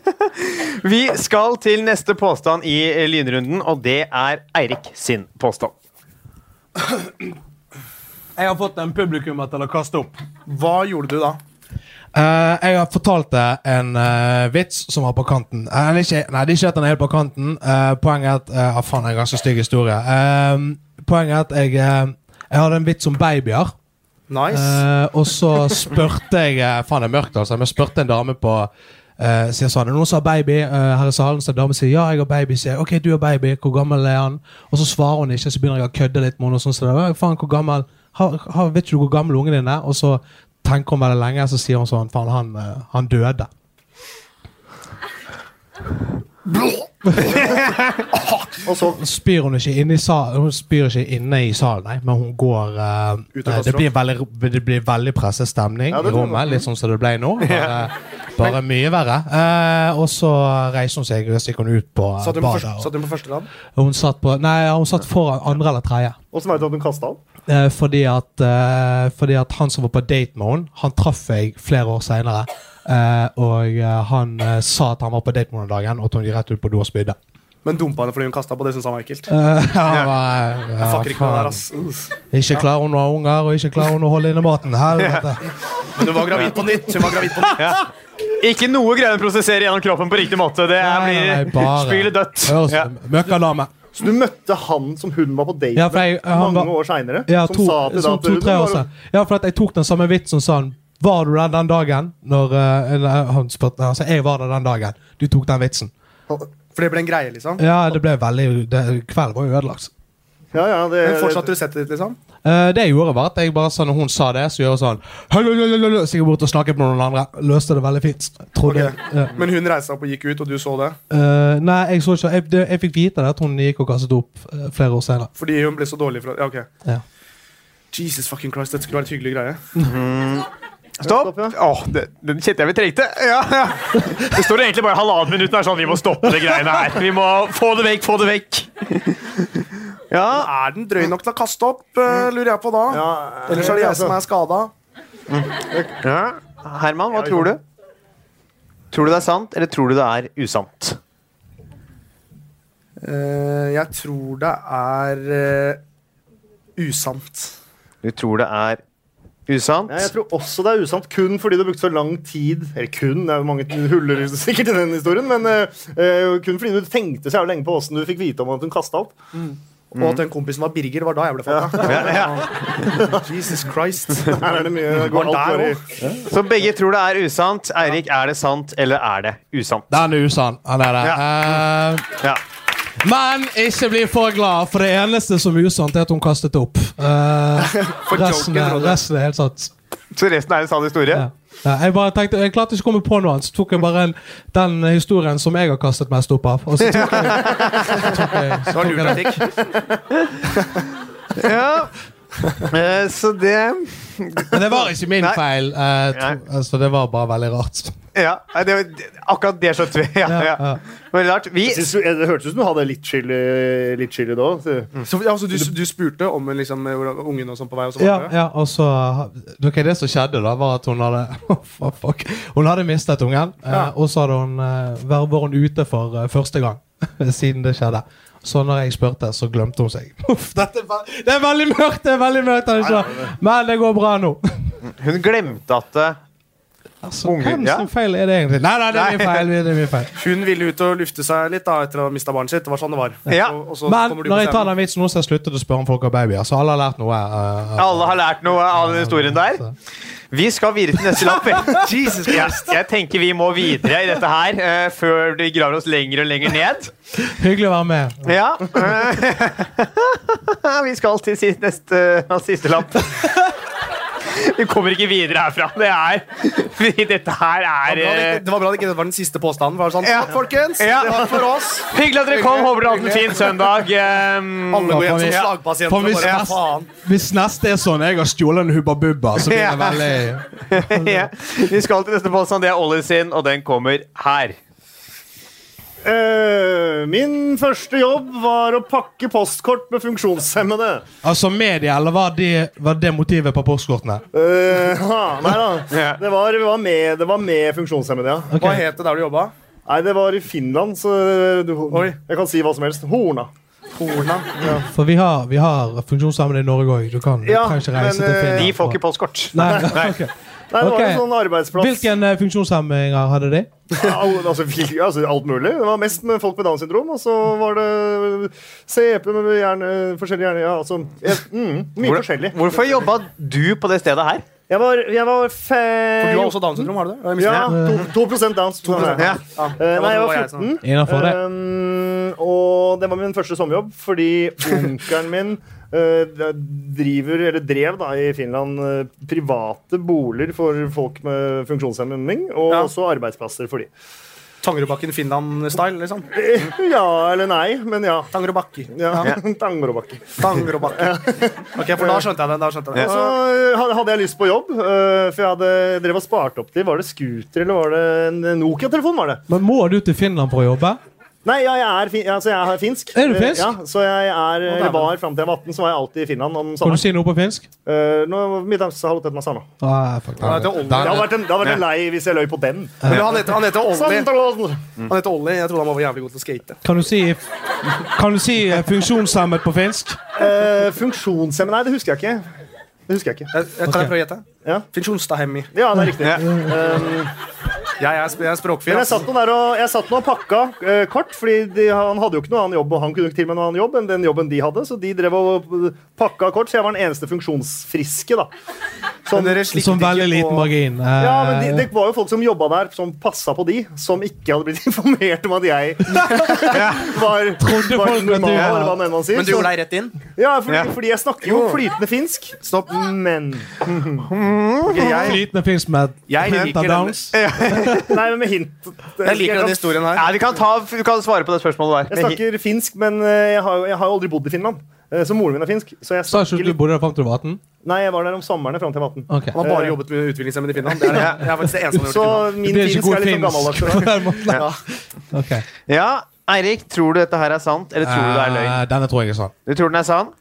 [0.93, 2.77] Vi skal til neste påstand i
[3.11, 5.75] lynrunden, og det er Eirik sin påstand.
[8.39, 10.21] Jeg har fått en publikummer til å kaste opp.
[10.47, 11.35] Hva gjorde du da?
[12.11, 15.67] Uh, jeg har fortalt deg en uh, vits som var på kanten.
[15.71, 17.53] Uh, ikke, nei, det er ikke at den er helt på kanten.
[18.03, 19.95] Poenget er at uh, Faen, det er en ganske stygg historie.
[19.95, 20.65] Eh,
[21.11, 23.75] poenget er at jeg, eh, jeg hadde en vits om babyer.
[24.31, 24.63] Nice.
[24.63, 27.57] Eh, og så spurte jeg eh, Faen, det er mørkt, altså.
[27.57, 31.15] Men jeg spurte en dame på eh, Sier sånn, Noen har baby eh, her i
[31.15, 31.41] salen.
[31.43, 32.57] Så en dame sier ja, jeg har baby.
[32.59, 33.57] Sier ok, du har baby.
[33.59, 34.39] Hvor gammel er han?
[34.71, 36.61] Og så svarer hun ikke, så begynner jeg å kødde litt med henne.
[36.61, 37.85] Og sånn, så faen, hvor gammel
[38.19, 39.83] ha, ha, Vet ikke du hvor gammel ungen din er?
[39.83, 40.17] Og så
[40.67, 43.51] tenker hun veldig lenge, så sier hun sånn Faen, han, eh, han døde.
[48.67, 51.97] Og så spyr hun ikke inne i salen, hun spyr ikke inne i salen, nei,
[52.05, 54.15] men hun går uh, det, blir veldig,
[54.53, 57.35] det blir veldig presset stemning Ja, i rommet, litt sånn som det ble nå.
[57.41, 57.89] Bare,
[58.37, 59.17] bare mye verre.
[59.27, 60.31] Uh, og så
[60.73, 62.61] reiser hun seg og stikker hun ut på uh, Satt badet.
[62.61, 63.43] første, satt hun på første rad?
[63.77, 66.13] Hun satt på Nei, hun satt foran andre eller tredje.
[66.31, 67.21] Åssen vet du at hun kasta den?
[67.49, 68.33] Uh, fordi, at,
[69.17, 72.45] fordi at han som var på date med henne, han traff jeg flere år seinere.
[72.85, 76.13] Og eh, han eh, sa at han var på date med henne dagen, og at
[76.17, 77.13] hun gikk rett ut på do og spydde.
[77.61, 79.27] Men dumpa henne fordi hun kasta på det, syns han var ekkelt.
[79.75, 81.59] Han var, ja, ikke klar der, ass.
[81.77, 82.07] Uff.
[82.33, 84.73] Ikke klarer hun å ha unger, og ikke klarer hun å holde inne maten.
[84.73, 85.35] Helvete.
[85.99, 86.89] Men hun var gravid på nytt.
[86.95, 87.99] Hun var gravid på nytt.
[88.49, 90.65] Ikke noe greier å prosessere gjennom kroppen på riktig måte.
[90.71, 92.47] Det er, Nei, nei, nei, blir spylet dødt.
[92.73, 92.87] Ja.
[93.13, 93.67] Møkkadame.
[93.93, 96.79] Så du møtte han som hun var på date Ja, jeg- med han mange var-
[96.81, 97.21] år seinere?
[97.29, 98.91] Ja, som to, sa til deg at to-tre år var- siden.
[99.13, 102.11] Ja, for at jeg tok den samme vitsen sånn Var du der den dagen?
[102.21, 104.99] Når eh, eller, han spurte Altså, jeg var der den dagen.
[105.21, 105.91] Du tok den vitsen.
[106.27, 107.59] For det ble en greie, liksom?
[107.59, 109.89] Ja, det ble veldig det, Kvelden var jo ødelagt.
[110.51, 112.15] Ja, ja, det, Men fortsatte du settet ditt, liksom?
[112.41, 114.71] Uh, det jeg gjorde, var at jeg bare sa når hun sa det, så gjør
[114.73, 117.23] jeg sånn Så jeg bort og snakket med noen andre.
[117.45, 118.27] Løste det veldig fint.
[118.41, 118.87] Okay.
[118.89, 119.05] Ok.
[119.15, 119.27] ja.
[119.37, 120.89] Men hun reiste seg opp og gikk ut, og du så det?
[121.13, 123.91] Uh, Nei, jeg så ikke Jeg, det, jeg fikk vite det at hun gikk og
[123.93, 125.29] kastet opp uh, flere år senere.
[125.39, 126.59] Fordi hun ble så dårlig fra Ja, ok.
[126.89, 126.99] Ja.
[127.91, 130.67] Jesus fucking Christ, dette skulle være en hyggelig greie.
[131.05, 131.31] Stopp!
[131.31, 131.65] Stopp, ja.
[131.65, 133.07] oh, det, den kjente jeg vi trengte.
[133.25, 133.63] Ja, ja.
[134.21, 136.95] Det står egentlig bare halvannet minutt sånn vi må stoppe det greiene her.
[137.01, 138.61] Vi må få det vekk, få det vekk.
[140.11, 140.27] Ja,
[140.67, 142.83] Er den drøy nok til å kaste opp, eh, lurer jeg på da?
[142.97, 143.11] ja,
[143.53, 144.57] Ellers er det jeg som er skada.
[146.03, 146.23] ja.
[146.81, 147.53] Herman, hva tror du?
[148.91, 150.91] Tror du det er sant, eller tror du det er usant?
[153.01, 157.45] Uh, jeg tror det er uh, usant.
[158.03, 158.83] Du tror det er
[159.57, 159.91] usant?
[159.91, 162.63] Ja, jeg tror også det er usant, kun fordi du har brukt så lang tid
[162.75, 166.61] Eller kun, det er jo mange huller sikkert i den historien, men eh, eh, kun
[166.61, 169.03] fordi du tenkte så jævlig lenge på åssen du fikk vite om at hun kasta
[169.03, 169.13] opp.
[169.91, 171.87] Og at den kompisen var Birger, var da jeg ble fanga.
[171.91, 173.19] Ja, ja.
[173.35, 174.13] Jesus Christ.
[174.43, 175.75] Her er det mye Går der?
[176.31, 177.73] Så begge tror det er usant.
[177.75, 179.83] Eirik, er det sant, eller er det usant?
[179.91, 180.61] Den er usann.
[180.65, 181.03] Han er det.
[182.23, 182.37] Ja.
[183.09, 186.55] Men ikke bli for glad, for det eneste som er usant, er at hun kastet
[186.59, 186.77] opp.
[186.77, 187.77] Eh,
[188.09, 189.69] For resten, joken, er, resten er helt sant.
[190.17, 191.15] Så resten er en sann historie?
[191.17, 191.29] Ja.
[191.65, 193.81] Ja, jeg bare tenkte, jeg klarte ikke å komme på noe annet, så tok jeg
[193.83, 194.13] bare en,
[194.55, 196.63] den historien som jeg har kastet mest opp av.
[196.65, 197.25] Og så tok jeg,
[197.85, 199.19] så tok jeg, så tok jeg den.
[201.51, 201.73] Ja.
[202.71, 203.57] Eh, så det
[204.17, 205.33] Men det var ikke min Nei.
[205.35, 205.71] feil.
[205.73, 206.55] eh, to, Nei.
[206.57, 207.91] altså, det var bare veldig rart.
[208.13, 210.07] Ja, det, det, akkurat det skjønte vi.
[210.19, 210.55] Ja, Ja, ja.
[210.59, 211.21] ja.
[211.29, 211.47] Rart.
[211.53, 213.37] Vi Jeg synes, du- det hørtes ut som du hadde litt chili,
[213.99, 214.47] litt chili da.
[214.63, 214.75] Så.
[215.05, 217.87] Så, ja, så du, du spurte om liksom, ungen og sånn på vei?
[217.87, 218.87] Og så Ja, ja, og så
[219.63, 222.25] okay, Det som skjedde, da var at hun hadde oh, fuck.
[222.55, 226.17] Hun hadde mistet ungen, eh, og så hadde hun eh, vært vært hun ute for
[226.23, 226.79] eh, første gang
[227.41, 228.03] siden det skjedde.
[228.43, 230.11] Så når jeg spurte, så glemte hun seg.
[230.31, 232.03] Uff, dette er, det er veldig mørkt!
[232.03, 233.03] det er veldig mørkt altså.
[233.39, 234.31] Men det går bra nå.
[235.05, 236.15] Hun glemte at eh,
[237.01, 238.59] Altså, Hvem sin feil er det egentlig?
[238.61, 239.51] Nei, nei, det er min feil.
[239.51, 240.09] Det er min feil.
[240.21, 242.61] Hun ville ut og lufte seg litt da etter å ha mista barnet sitt.
[242.67, 243.15] Det var sånn det var.
[243.33, 243.47] Ja.
[243.55, 245.61] Og, og så Men når jeg tar den vitsen nå, så har jeg sluttet å
[245.63, 246.45] spørre om folk har babyer.
[246.45, 247.17] Så alle har lært noe.
[247.17, 249.57] Uh, uh, alle har lært noe av den historien der.
[250.31, 251.49] Vi skal videre til neste lapp.
[251.91, 252.69] Jesus Christ.
[252.69, 256.29] Jeg tenker vi må videre i dette her uh, før vi graver oss lenger og
[256.29, 256.91] lenger ned.
[257.41, 258.29] Hyggelig å være med.
[258.29, 258.53] Ja.
[260.85, 262.05] vi skal til si- neste
[262.45, 262.93] siste lapp.
[264.59, 265.69] Vi kommer ikke videre herfra.
[265.77, 268.79] Det er dette her er Det var bra det eh, ikke- det var bra det
[268.79, 269.77] ikke var den siste påstanden.
[269.79, 270.21] Var det sånn, Ja.
[270.31, 270.79] Folkens!
[270.79, 271.01] Ja.
[271.03, 271.69] Det var for oss.
[271.97, 272.63] Hyggelig at dere kom.
[272.65, 273.91] Håper dere har hatt en fin søndag.
[274.39, 275.95] Um, Alle går hjem som slagpasienter.
[275.95, 276.87] For hvis, bare, faen.
[277.11, 281.27] hvis neste er sånn jeg har stjålet en Hubba Bubba, så blir det veldig ja.
[281.71, 282.63] Vi skal til neste påstand.
[282.65, 284.53] Det er Ollie sin, og den kommer her.
[286.01, 290.89] Eh, min første jobb var å pakke postkort med funksjonshemmede.
[291.29, 294.17] Altså media, eller var det, var det motivet på postkortene?
[294.33, 295.69] Uh, ha, nei da.
[296.21, 298.39] Det var, det var, med, det var med funksjonshemmede, ja.
[298.49, 298.63] Okay.
[298.65, 299.49] Hva het det der du jobba?
[299.91, 301.11] Nei, det var i Finland, så
[301.67, 302.11] du, Oi.
[302.29, 303.05] jeg kan si hva som helst.
[303.09, 303.47] Horna.
[303.97, 304.37] Horna.
[304.95, 307.09] For vi har, vi har funksjonshemmede i Norge òg.
[307.11, 308.65] Du kan, du Ja, kan ikke reise men, til eh, Finland.
[308.65, 309.43] De får ikke postkort.
[309.57, 309.69] Nei,
[310.13, 310.23] ok.
[310.71, 311.83] Nei, det var en sånn arbeidsplass.
[311.87, 313.61] Hvilken eh, funksjonshemminger hadde de?
[313.91, 314.63] Ja, al- altså,
[315.03, 315.73] altså, alt mulig.
[315.75, 318.51] Det var mest med folk med Downs syndrom, og så var det
[318.87, 319.89] CP med hjerne,
[320.21, 320.63] forskjellige hjerner.
[320.63, 322.53] Ja, altså, jeg, mm, mye Hvor- forskjellig.
[322.55, 324.41] Hvorfor jobba du på det stedet her?
[324.71, 325.79] Jeg var, jeg var fe...
[326.23, 327.43] For du har også Downs syndrom, har du det?
[327.43, 328.13] Jeg Ja, det.
[328.15, 328.79] to, 2 Downs.
[328.85, 329.33] 2%, Ja.
[329.57, 329.65] Ja.
[329.67, 330.79] Eh, Nei, jeg var var jeg som- 14.
[330.87, 331.33] Innenfor det.
[331.35, 334.29] Um, og det var min første sommerjobb, fordi
[334.71, 335.57] onkelen min
[335.91, 342.83] driver, eller drev da, i Finland eh, private boliger for folk med funksjonshemming, og Ja.
[342.87, 343.89] også arbeidsplasser for de.
[344.61, 346.19] Tangerudbakken Finland-style, liksom.
[346.37, 346.61] Eh,
[346.91, 348.19] Ja eller nei, men ja.
[348.31, 348.83] Tangerudbakki.
[348.99, 349.09] ja.
[349.63, 350.19] Tangerudbakke.
[350.37, 351.07] Tangerudbakki.
[351.81, 352.59] Ok, for da skjønte jeg det.
[352.61, 353.07] Da skjønte jeg det.
[353.09, 353.23] Så
[353.73, 355.71] eh, hadde- jeg lyst på jobb, eh, for jeg hadde
[356.05, 359.17] drevet og spart opp til Var det scooter eller var det en Nokia-telefon?
[359.17, 359.37] var det?
[359.49, 360.93] Men må du til Finland for å jobbe?
[361.41, 363.11] Nei, ja, jeg er, fin altså, jeg er finsk.
[363.17, 363.61] Er du finsk?
[363.61, 365.97] Eh, Ja, så jeg er, eller var Fram til jeg var 18, så var jeg
[365.97, 367.65] alltid i Finland om Kan du si noe på finsk?
[367.89, 369.63] Uh, no, middagshalvtet meg sana.
[369.81, 372.45] Ah, fuck, det Det hadde vært en, det hadde vært en lei hvis jeg løy
[372.51, 372.85] på den.
[373.01, 374.75] Men han heter, han heter Olli.
[375.09, 375.57] Han heter Olli.
[375.57, 376.79] Jeg trodde han var jævlig god til å skate.
[376.85, 377.21] kan du si,
[378.19, 380.13] kan du si eh, funksjonshemmet på finsk?
[380.37, 382.61] Uh, funksjonshemmet Nei, det husker jeg ikke.
[383.07, 383.49] Det husker jeg ikke.
[383.55, 384.01] Jeg, jeg, kan okay.
[384.01, 384.41] jeg prøve å gjette?
[384.67, 384.81] Ja.
[384.93, 385.65] Funksjonstahemmi.
[385.73, 386.27] Ja, det er riktig.
[386.29, 386.37] Ja.
[386.37, 388.93] Um, Jeg er, jeg er språkfyr.
[388.95, 391.87] Men jeg satt nå der og, jeg satt nå og pakka eh, kort, fordi de,
[391.93, 393.81] han hadde jo ikke noe annen jobb, og han kunne ikke til med noen annen
[393.81, 395.69] jobb enn den jobben de hadde, så de drev og
[396.19, 398.47] pakka kort, så jeg var den eneste funksjonsfriske, da.
[399.31, 399.45] Som,
[399.79, 400.97] Som veldig liten margin.
[400.99, 403.77] Eh, ja, men de, det var jo folk som jobba der, som passa på de,
[403.95, 408.75] som ikke hadde blitt informert om at jeg var, Trodde var folk at du- normal,
[408.81, 409.37] eller hva enn man sier.
[409.39, 410.09] Men du gjorde deg rett inn?
[410.41, 410.83] Ja, fordi, Ja.
[410.97, 412.49] fordi jeg snakker jo flytende finsk.
[412.65, 412.91] Stopp.
[413.11, 413.51] Men
[413.85, 417.21] okay, jeg, Flytende finsk med Jeg liker den- downs.
[418.09, 418.71] Nei, men med hint.
[419.19, 420.15] jeg liker denne historien her.
[420.19, 422.15] Ja, vi kan, ta, vi kan svare på det spørsmålet der.
[422.15, 424.81] Jeg snakker finsk, men eh, jeg har, jeg har aldri bodd i Finland.
[425.11, 425.93] Eh, Så moren min er finsk.
[426.01, 427.59] Så jeg Sa ikke snakker du du bodde der fram til du var 18?
[427.91, 429.25] Nei, jeg var der om sommeren fram til jeg var 18.
[429.41, 429.51] Okay.
[429.55, 430.99] Han har bare jobbet med utviklingshemmede i Finland.
[431.01, 431.21] Det er, det.
[431.21, 432.61] jeg er faktisk det eneste han har Så gjort Finland.
[432.61, 433.45] min finsk er litt sånn finsk.
[433.47, 434.81] gammeldags.
[435.31, 435.63] på den
[435.97, 436.09] Ja,
[436.51, 438.69] Eirik, tror du dette her er sant, eller tror du det er løgn?
[438.75, 439.53] Eh, Denne tror jeg er sann.
[439.67, 440.31] Du tror den er sann?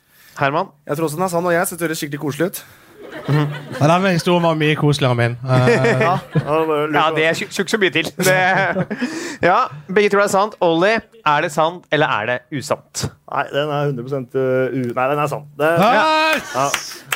[0.40, 0.70] Herman?
[0.88, 2.62] Jeg tror også den er sann, og jeg syns det høres skikkelig koselig ut.
[3.80, 5.38] Ja, den historien var mye koseligere enn min.
[5.44, 5.68] Uh,
[6.06, 6.16] Ja,
[6.94, 8.10] Ja, det er tjukk så mye til.
[8.16, 8.36] Det,
[9.50, 10.58] ja, Begge tror det er sant.
[10.64, 13.06] Ollie, er det sant, eller er det usant?
[13.30, 14.80] Nei, den er 100 uh, u...
[14.96, 15.46] Nei, den er sann.
[15.60, 16.64] Ja.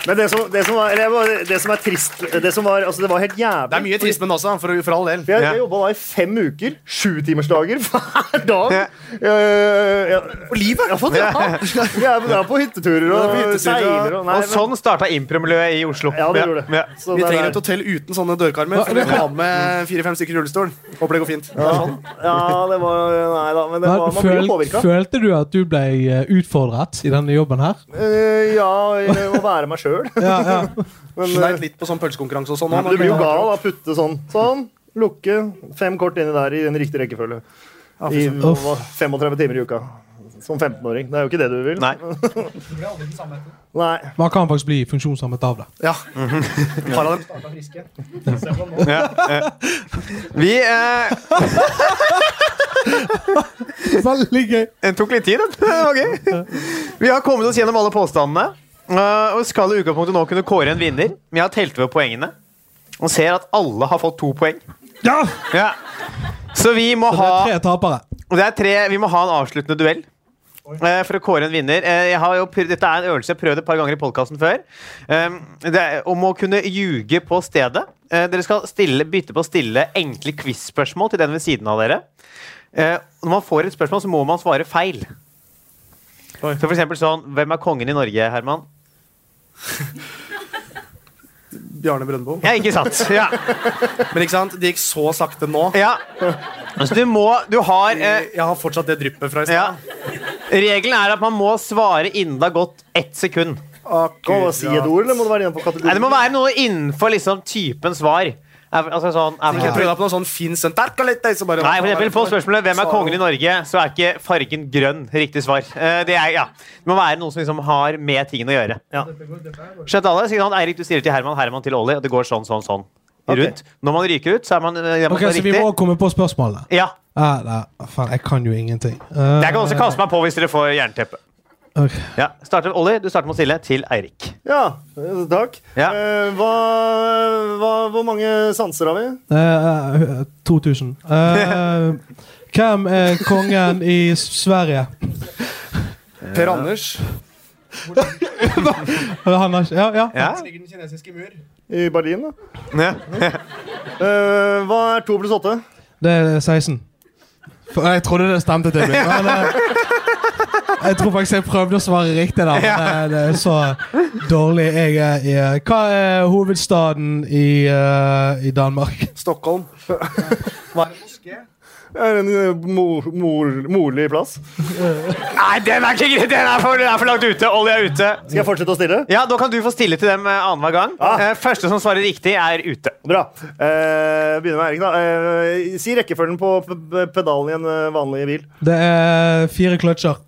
[0.05, 3.03] Men det som, det som var Eller det som er trist Det som var Altså,
[3.03, 3.71] det var helt jævlig.
[3.71, 5.25] Det er mye trist, men også, for, for all del.
[5.25, 6.77] For Jeg, jeg jobba da i fem uker.
[6.85, 8.75] Sjutimersdager hver dag.
[8.75, 8.83] Ja.
[9.23, 10.85] Jeg, jeg, Og livet!
[10.91, 11.87] Ja, for det, ja.
[11.97, 15.85] Vi er, er på hytteturer og og seiler og nei, Og sånn starta impromiljøet i
[15.89, 16.04] Oslo.
[16.13, 16.75] Ja, det gjorde det.
[16.77, 16.83] Ja.
[17.01, 18.85] Så Vi det trenger er- et hotell uten sånne dørkarmer.
[18.85, 20.71] For vi har med fire-fem stykker i rullestol.
[21.01, 21.49] Håper det går fint.
[21.57, 21.95] Er sånn.
[22.23, 22.35] Ja,
[22.69, 24.83] det var Nei da, men det var, man blir jo påvirka.
[24.85, 27.75] følte du at du ble eh, utfordret i denne jobben her?
[27.95, 30.05] Eh, ja, jeg må være meg sjøl.
[30.21, 30.61] Ja, ja.
[31.17, 32.73] Men Sleit eh, litt på sånn pølsekonkurranse og sånn.
[32.75, 33.57] ja, du blir jo gal gal da.
[33.63, 34.19] Putte sånn.
[34.33, 34.69] Sånn.
[34.97, 35.53] Lukke.
[35.75, 37.41] Fem kort inni der i den riktige rekkefølge.
[38.11, 38.65] I Uff.
[38.99, 39.81] 35 timer i uka.
[40.43, 41.09] Som 15-åring.
[41.11, 41.79] Det er jo ikke det du vil.
[41.81, 41.95] Nei.
[43.75, 43.99] Nei.
[44.16, 45.64] Man kan faktisk bli funksjonshemmet av det.
[45.83, 45.95] Ja.
[46.95, 47.25] Harald,
[48.87, 49.51] Ja, ja.
[50.39, 51.11] Vi eh,
[54.05, 54.64] Veldig gøy.
[54.85, 55.72] Det tok litt tid, det.
[55.91, 56.45] Okay.
[57.01, 58.53] Vi har kommet oss gjennom alle påstandene.
[58.89, 61.14] eh, og skal i utgangspunktet nå kunne kåre en vinner.
[61.33, 62.31] Vi har telt over poengene
[63.01, 64.61] og ser at alle har fått to poeng.
[65.05, 65.22] Ja!
[65.55, 65.70] Ja.
[66.55, 68.01] Så vi må Så det ha er tre tapere.
[68.35, 70.05] Det er tre, Vi må ha en avsluttende duell.
[70.73, 71.83] Eh, For å kåre en vinner.
[71.85, 73.93] Eh, Jeg har jo, prøvd- dette er en øvelse jeg har prøvd et par ganger
[73.97, 74.62] i podkasten før.
[75.09, 77.85] Um, Det er om å kunne ljuge på stedet.
[78.11, 81.79] Eh, Dere skal stille, bytte på å stille enkle quiz-spørsmål til den ved siden av
[81.81, 82.03] dere.
[82.75, 85.05] Eh, Når man får et spørsmål, så må man svare feil.
[86.41, 88.65] Så for eksempel sånn Hvem er kongen i Norge, Herman?
[91.85, 92.39] Bjarne Brøndbo.
[92.43, 92.97] Ja, ikke sant?
[93.12, 93.29] Ja.
[94.15, 95.69] Men ikke sant, det gikk så sakte nå.
[95.77, 95.95] ja.
[96.85, 99.67] Så du må Du har eh, Jeg har fortsatt det dryppet fra i ja.
[100.55, 103.59] Regelen er at man må svare innen det har gått ett sekund.
[103.85, 104.55] Akkurat.
[104.57, 105.91] Si et ord, eller må det være innenfor kategorien?
[105.91, 108.31] Nei, det må være noe innenfor liksom typen svar.
[108.75, 110.73] Er, altså sånn, er, Jeg prøv deg på noe sånn fin sønn
[111.07, 113.93] litt, så bare Nei, for eksempel På spørsmålet 'Hvem er kongen i Norge?' så er
[113.93, 115.63] ikke fargen grønn riktig svar.
[115.77, 116.45] Eh, Det, er, ja.
[116.83, 118.81] det må være noe som liksom har med tingen å gjøre.
[118.93, 119.05] Ja.
[119.87, 120.29] Skjønt alle?
[120.29, 122.85] Sier Eirik, du stiller til Herman, Herman til Olli, og det går sånn, sånn, sånn.
[123.29, 123.47] Okay.
[123.47, 123.63] Rundt.
[123.81, 125.97] Når man ryker ut, så er man, eh, man Ok, skal Så vi må komme
[125.97, 126.67] på spørsmålet?
[126.71, 126.91] Ja.
[127.15, 127.61] Ah, nei,
[127.95, 128.97] faen, jeg kan jo ingenting.
[129.15, 131.21] Uh, Jeg kan også kaste meg på hvis dere får jernteppe.
[131.75, 132.01] Okay.
[132.19, 132.29] Ja.
[132.47, 134.29] Starter Olli, du starter med å stille til Eirik.
[134.47, 135.57] Ja, eh, takk.
[135.79, 135.89] Ja.
[135.91, 136.51] Uh, hva,
[137.59, 139.07] hva, hvor mange sanser har vi?
[139.35, 140.93] Uh, 2000.
[141.07, 141.85] Eh,
[142.55, 144.87] hvem er kongen i Sverige?
[146.35, 146.97] Per Anders.
[149.25, 150.07] Han har ikke Ja, ja.
[150.15, 150.29] Ja.
[150.45, 151.31] Ligger den kinesiske mur.
[151.75, 152.31] I Berlin, da?
[152.79, 152.93] Ja.
[153.99, 155.57] Eh, hva er to pluss åtte?
[156.03, 156.79] Det er 16.
[157.77, 159.07] Jeg trodde det stemte til meg.
[159.09, 159.45] Men, eh,
[160.85, 162.61] jeg tror faktisk jeg prøvde å svare riktig der.
[162.61, 163.57] Men eh, det er så
[164.31, 167.49] dårlig jeg er i eh, Hva er hovedstaden i,
[168.49, 169.07] i Danmark?
[169.16, 169.64] Stockholm.
[170.75, 171.41] Hva er det moské?
[171.95, 174.32] Er en eh, mor, mor, morlig plass.
[174.59, 176.30] Nei, den er ikke greit!
[176.32, 177.47] Den er for, den er for langt ute.
[177.55, 178.09] Olli er ute.
[178.26, 178.99] Skal jeg fortsette å stille?
[179.12, 180.97] Ja, Da kan du få stille til dem eh, annenhver gang.
[180.99, 181.22] Ah.
[181.28, 182.90] Eh, Første som svarer riktig, er ute.
[183.07, 183.28] Bra.
[183.55, 184.90] Eh, begynner med Erik, da.
[184.99, 186.57] Eh, si rekkefølgen på
[187.14, 188.47] pedalen i en vanlig bil.
[188.66, 190.18] Det er fire kløtsjer.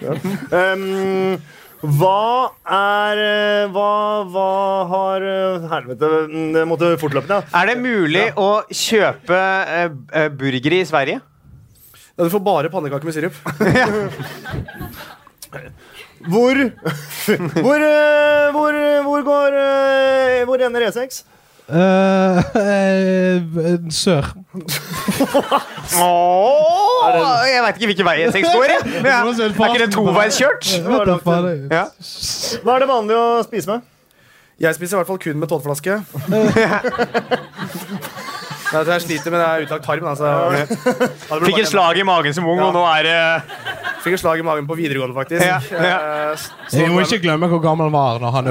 [0.00, 0.14] ja.
[0.54, 1.40] Um,
[1.80, 3.90] hva er eh, Hva,
[4.28, 4.48] hva
[4.90, 7.40] har eh, Helvete, mm, det måtte fortløpende.
[7.40, 7.60] Ja.
[7.62, 9.88] Er det mulig å kjøpe eh,
[10.20, 11.22] eh, burgere i Sverige?
[12.10, 13.36] Ja, du får bare pannekaker med sirup.
[16.20, 16.52] Hvor
[17.64, 18.76] Hvor, uh, hvor,
[19.06, 21.22] hvor går uh, Hvor ender E6?
[21.70, 24.26] Eh, uh, sør.
[26.00, 28.68] Åh, jeg veit ikke hvilken vei E6 går.
[29.06, 29.18] Ja.
[29.22, 30.64] Er ikke det toveiskjørt?
[31.70, 31.84] Ja.
[32.64, 33.80] Hva er det vanlig å spise med?
[34.60, 35.94] Jeg spiser i hvert fall kun med tåteflaske.
[36.28, 36.52] Nei,
[38.92, 40.04] jeg sliter med det er utlagt tarm.
[40.10, 40.26] Altså.
[40.28, 40.68] Ja, det
[41.46, 42.64] Fikk et slag i magen som ung, Ja.
[42.68, 43.16] og nå er det
[44.04, 45.40] Fikk et slag i magen på videregående, faktisk.
[45.44, 45.96] Ja, ja.
[46.36, 48.44] s- Jeg må ikke glemme hvor gammel han var når han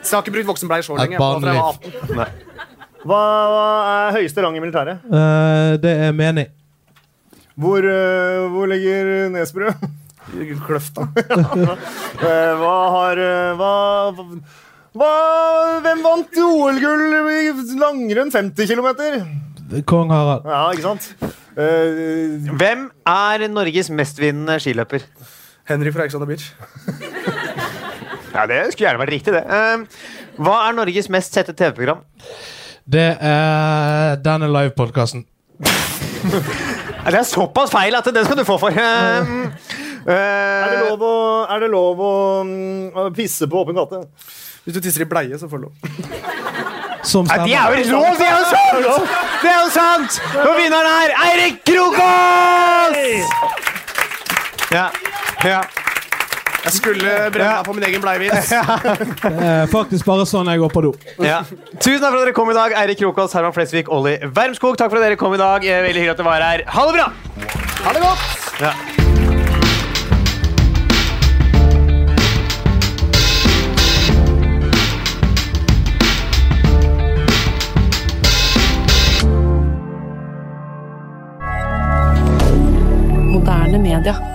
[0.00, 1.14] Så jeg har ikke brukt voksenbleie så lenge.
[1.14, 1.24] Et på
[3.04, 3.20] Hva,
[3.52, 3.64] hva
[4.08, 5.02] er høyeste rang i militæret?
[5.04, 6.46] Eh, Det er menig.
[7.60, 9.68] Hvor, eh, hvor ligger Nesbru?
[10.66, 11.08] Kløfta.
[12.24, 13.70] Eh, hva har eh, hva,
[14.94, 15.08] hva,
[15.82, 17.02] Hvem vant OL-gull
[17.34, 17.48] i
[17.80, 18.88] langrenn 50 km?
[19.90, 20.46] Kong Harald.
[20.46, 21.08] Ja, ikke sant?
[21.58, 25.04] Eh, Hvem er Norges mestvinnende skiløper?
[25.68, 26.46] Henry fra Ex on the Beach.
[28.34, 29.44] Ja, Det skulle gjerne vært riktig, det.
[29.44, 30.06] Eh,
[30.38, 32.00] hva er Norges mest sette TV-program?
[32.84, 35.24] Det er denne livepodkasten.
[35.64, 35.72] Ja,
[37.10, 38.72] Det er såpass feil at den skal du få for.
[38.72, 38.78] Uh,
[40.08, 41.16] er, det lov å,
[41.52, 42.14] er det lov å,
[42.44, 44.00] mm, pisse på åpen gate?
[44.64, 45.74] Hvis du tisser i bleie, så får du lov.
[47.10, 47.48] Som det stemmer.
[47.52, 48.16] er jo lov!
[48.16, 49.16] Det er jo sant!
[49.42, 50.20] Det er jo sant!
[50.40, 53.28] Og vinneren er Eirik Krokås!
[54.72, 54.88] Ja.
[55.44, 55.60] ja.
[56.64, 58.52] Jeg skulle brenne meg på min egen bleievits.
[58.54, 60.92] Eh, faktisk bare sånn jeg går på do.
[61.22, 61.42] Ja.
[61.76, 64.78] Tusen takk for at dere kom i dag, Eirik Krokås, Herman Flesvig, Olli Wermskog.
[64.80, 65.64] Takk for at dere kom i dag.
[65.64, 66.66] Veldig hyggelig at dere var her.
[66.74, 67.08] Ha det bra!
[67.84, 68.60] Ha det godt!
[68.64, 68.74] Ja.
[84.04, 84.33] D'accord.